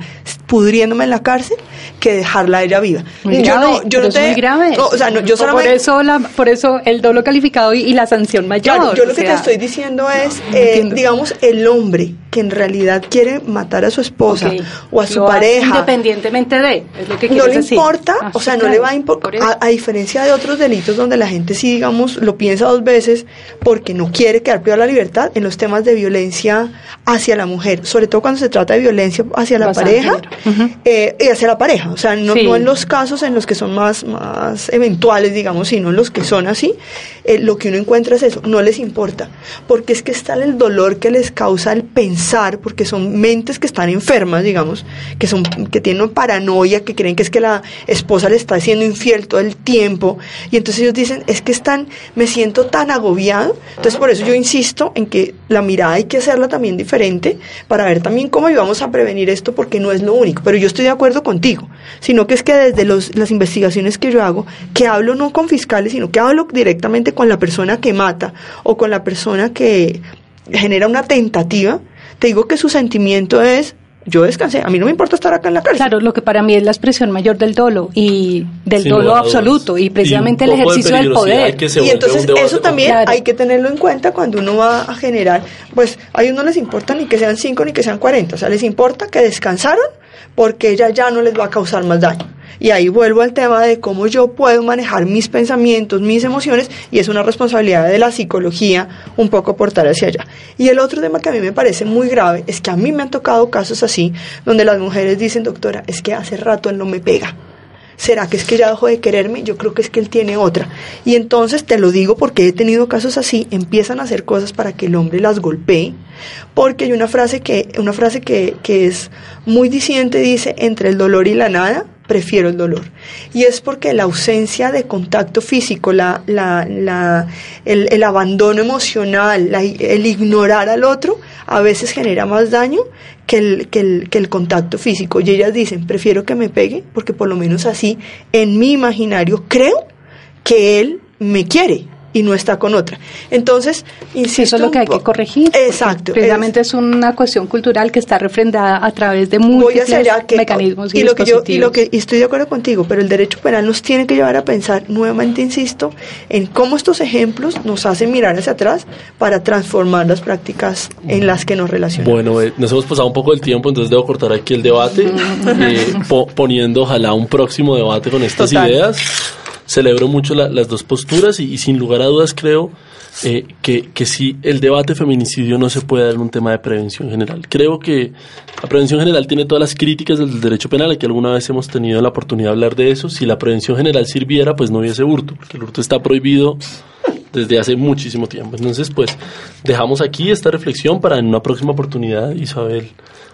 [0.47, 1.57] pudriéndome en la cárcel,
[1.99, 3.03] que dejarla a ella viva.
[3.25, 4.77] Muy yo grave, no, yo no te, muy grave.
[4.77, 7.81] No, o sea, no, yo solamente, por eso la, por eso el dolo calificado y,
[7.81, 8.77] y la sanción mayor.
[8.77, 13.03] Claro, yo lo que te estoy diciendo es, eh, digamos, el hombre que en realidad
[13.07, 14.61] quiere matar a su esposa okay.
[14.89, 17.73] o a su lo pareja, independientemente de, es lo que no le decir.
[17.73, 20.57] importa, ah, o sea, claro, no le va a importar, a, a, diferencia de otros
[20.57, 23.27] delitos donde la gente sí, digamos, lo piensa dos veces
[23.59, 26.71] porque no quiere quedar privada la libertad en los temas de violencia
[27.05, 30.13] hacia la mujer sobre todo cuando se trata de violencia hacia la Bastante pareja
[30.45, 30.77] uh -huh.
[30.85, 32.43] eh, y hacia la pareja, o sea, no, Sí.
[32.43, 36.11] no, en los casos en los que son más, más eventuales, digamos, sino en los
[36.11, 36.73] que son así,
[37.25, 39.29] eh, lo que uno encuentra es eso, no les importa,
[39.67, 43.67] porque es que está el dolor que les causa el pensar, porque son mentes que
[43.67, 44.85] están enfermas, digamos,
[45.19, 48.85] que son que tienen paranoia, que creen que es que la esposa le está siendo
[48.85, 50.17] infiel todo el tiempo,
[50.51, 54.33] y entonces ellos dicen, es que están, me siento tan agobiado, entonces por eso yo
[54.33, 56.92] insisto en que la mirada hay que hacerla también diferente,
[57.67, 60.41] para ver también cómo ayudamos a prevenir esto, porque no es lo único.
[60.43, 61.69] Pero yo estoy de acuerdo contigo,
[61.99, 65.49] sino que es que desde los, las investigaciones que yo hago, que hablo no con
[65.49, 68.33] fiscales, sino que hablo directamente con la persona que mata
[68.63, 70.01] o con la persona que
[70.51, 71.79] genera una tentativa,
[72.19, 73.75] te digo que su sentimiento es
[74.05, 75.77] yo descansé, a mí no me importa estar acá en la cárcel.
[75.77, 79.15] Claro, lo que para mí es la expresión mayor del dolo y del Sin dolo
[79.15, 81.55] absoluto y precisamente Y el de ejercicio del poder.
[81.61, 83.11] y entonces eso también Claro.
[83.11, 85.41] hay que tenerlo en cuenta cuando uno va a generar,
[85.73, 88.37] pues a ellos no les importa ni que sean 5 ni que sean 40, o
[88.37, 89.83] sea, les importa que descansaron
[90.35, 92.27] porque ella ya no les va a causar más daño.
[92.59, 96.99] Y ahí vuelvo al tema de cómo yo puedo manejar mis pensamientos, mis emociones, y
[96.99, 100.25] es una responsabilidad de la psicología un poco aportar hacia allá.
[100.57, 102.91] Y el otro tema que a mí me parece muy grave es que a mí
[102.91, 104.13] me han tocado casos así,
[104.45, 107.35] donde las mujeres dicen, doctora, es que hace rato él no me pega.
[107.95, 109.43] ¿Será que es que ya dejó de quererme?
[109.43, 110.69] Yo creo que es que él tiene otra.
[111.05, 114.73] Y entonces te lo digo porque he tenido casos así, empiezan a hacer cosas para
[114.73, 115.93] que el hombre las golpee,
[116.53, 119.11] porque hay una frase que, una frase que, que es
[119.45, 122.83] muy disidente, dice, entre el dolor y la nada, prefiero el dolor.
[123.33, 127.27] Y es porque la ausencia de contacto físico, la, la,
[127.65, 132.81] el, abandono emocional, el ignorar al otro, a veces genera más daño
[133.25, 135.21] que el, que, el, que el contacto físico.
[135.21, 137.97] Y ellas dicen, prefiero que me pegue, porque por lo menos así,
[138.31, 139.87] en mi imaginario, creo
[140.43, 142.99] que él me quiere y no está con otra.
[143.31, 144.43] Entonces, insisto.
[144.43, 145.49] Eso es lo que hay que corregir.
[145.53, 146.13] Exacto.
[146.13, 150.37] Precisamente es una cuestión cultural que está refrendada a través de voy a múltiples que
[150.37, 153.01] mecanismos y, y lo que yo y lo que y estoy de acuerdo contigo pero
[153.01, 155.91] el derecho penal nos tiene que llevar a pensar nuevamente insisto
[156.29, 158.85] en cómo estos ejemplos nos hacen mirar hacia atrás
[159.17, 163.13] para transformar las prácticas en las que nos relacionamos Bueno, eh, nos hemos pasado un
[163.13, 165.03] poco del tiempo, entonces debo cortar aquí el debate,
[165.47, 168.69] eh, po- poniendo ojalá un próximo debate con estas Total.
[168.69, 168.97] ideas.
[169.65, 172.71] Celebro mucho la- las dos posturas y, sin lugar a dudas creo
[173.23, 176.59] eh, que, que sí, el debate feminicidio no se puede dar en un tema de
[176.59, 177.47] prevención general.
[177.47, 178.11] Creo que
[178.61, 182.01] la prevención general tiene todas las críticas del derecho penal, aquí alguna vez hemos tenido
[182.01, 183.09] la oportunidad de hablar de eso.
[183.09, 186.57] Si la prevención general sirviera, pues no hubiese hurto, porque el hurto está prohibido
[187.31, 188.55] desde hace muchísimo tiempo.
[188.57, 189.15] Entonces, pues
[189.63, 192.89] dejamos aquí esta reflexión para en una próxima oportunidad, Isabel,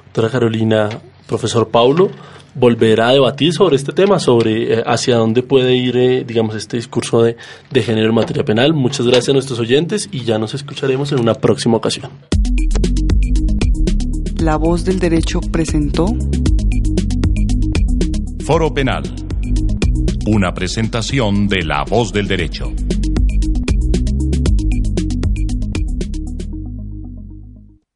[0.05, 0.89] doctora Carolina,
[1.27, 2.09] profesor Paulo,
[2.55, 6.77] volver a debatir sobre este tema, sobre eh, hacia dónde puede ir, eh, digamos, este
[6.77, 7.37] discurso de,
[7.71, 8.73] de género en materia penal.
[8.73, 12.11] Muchas gracias a nuestros oyentes y ya nos escucharemos en una próxima ocasión.
[14.39, 16.07] La voz del derecho presentó
[18.45, 19.03] Foro Penal.
[20.25, 22.71] Una presentación de La voz del derecho.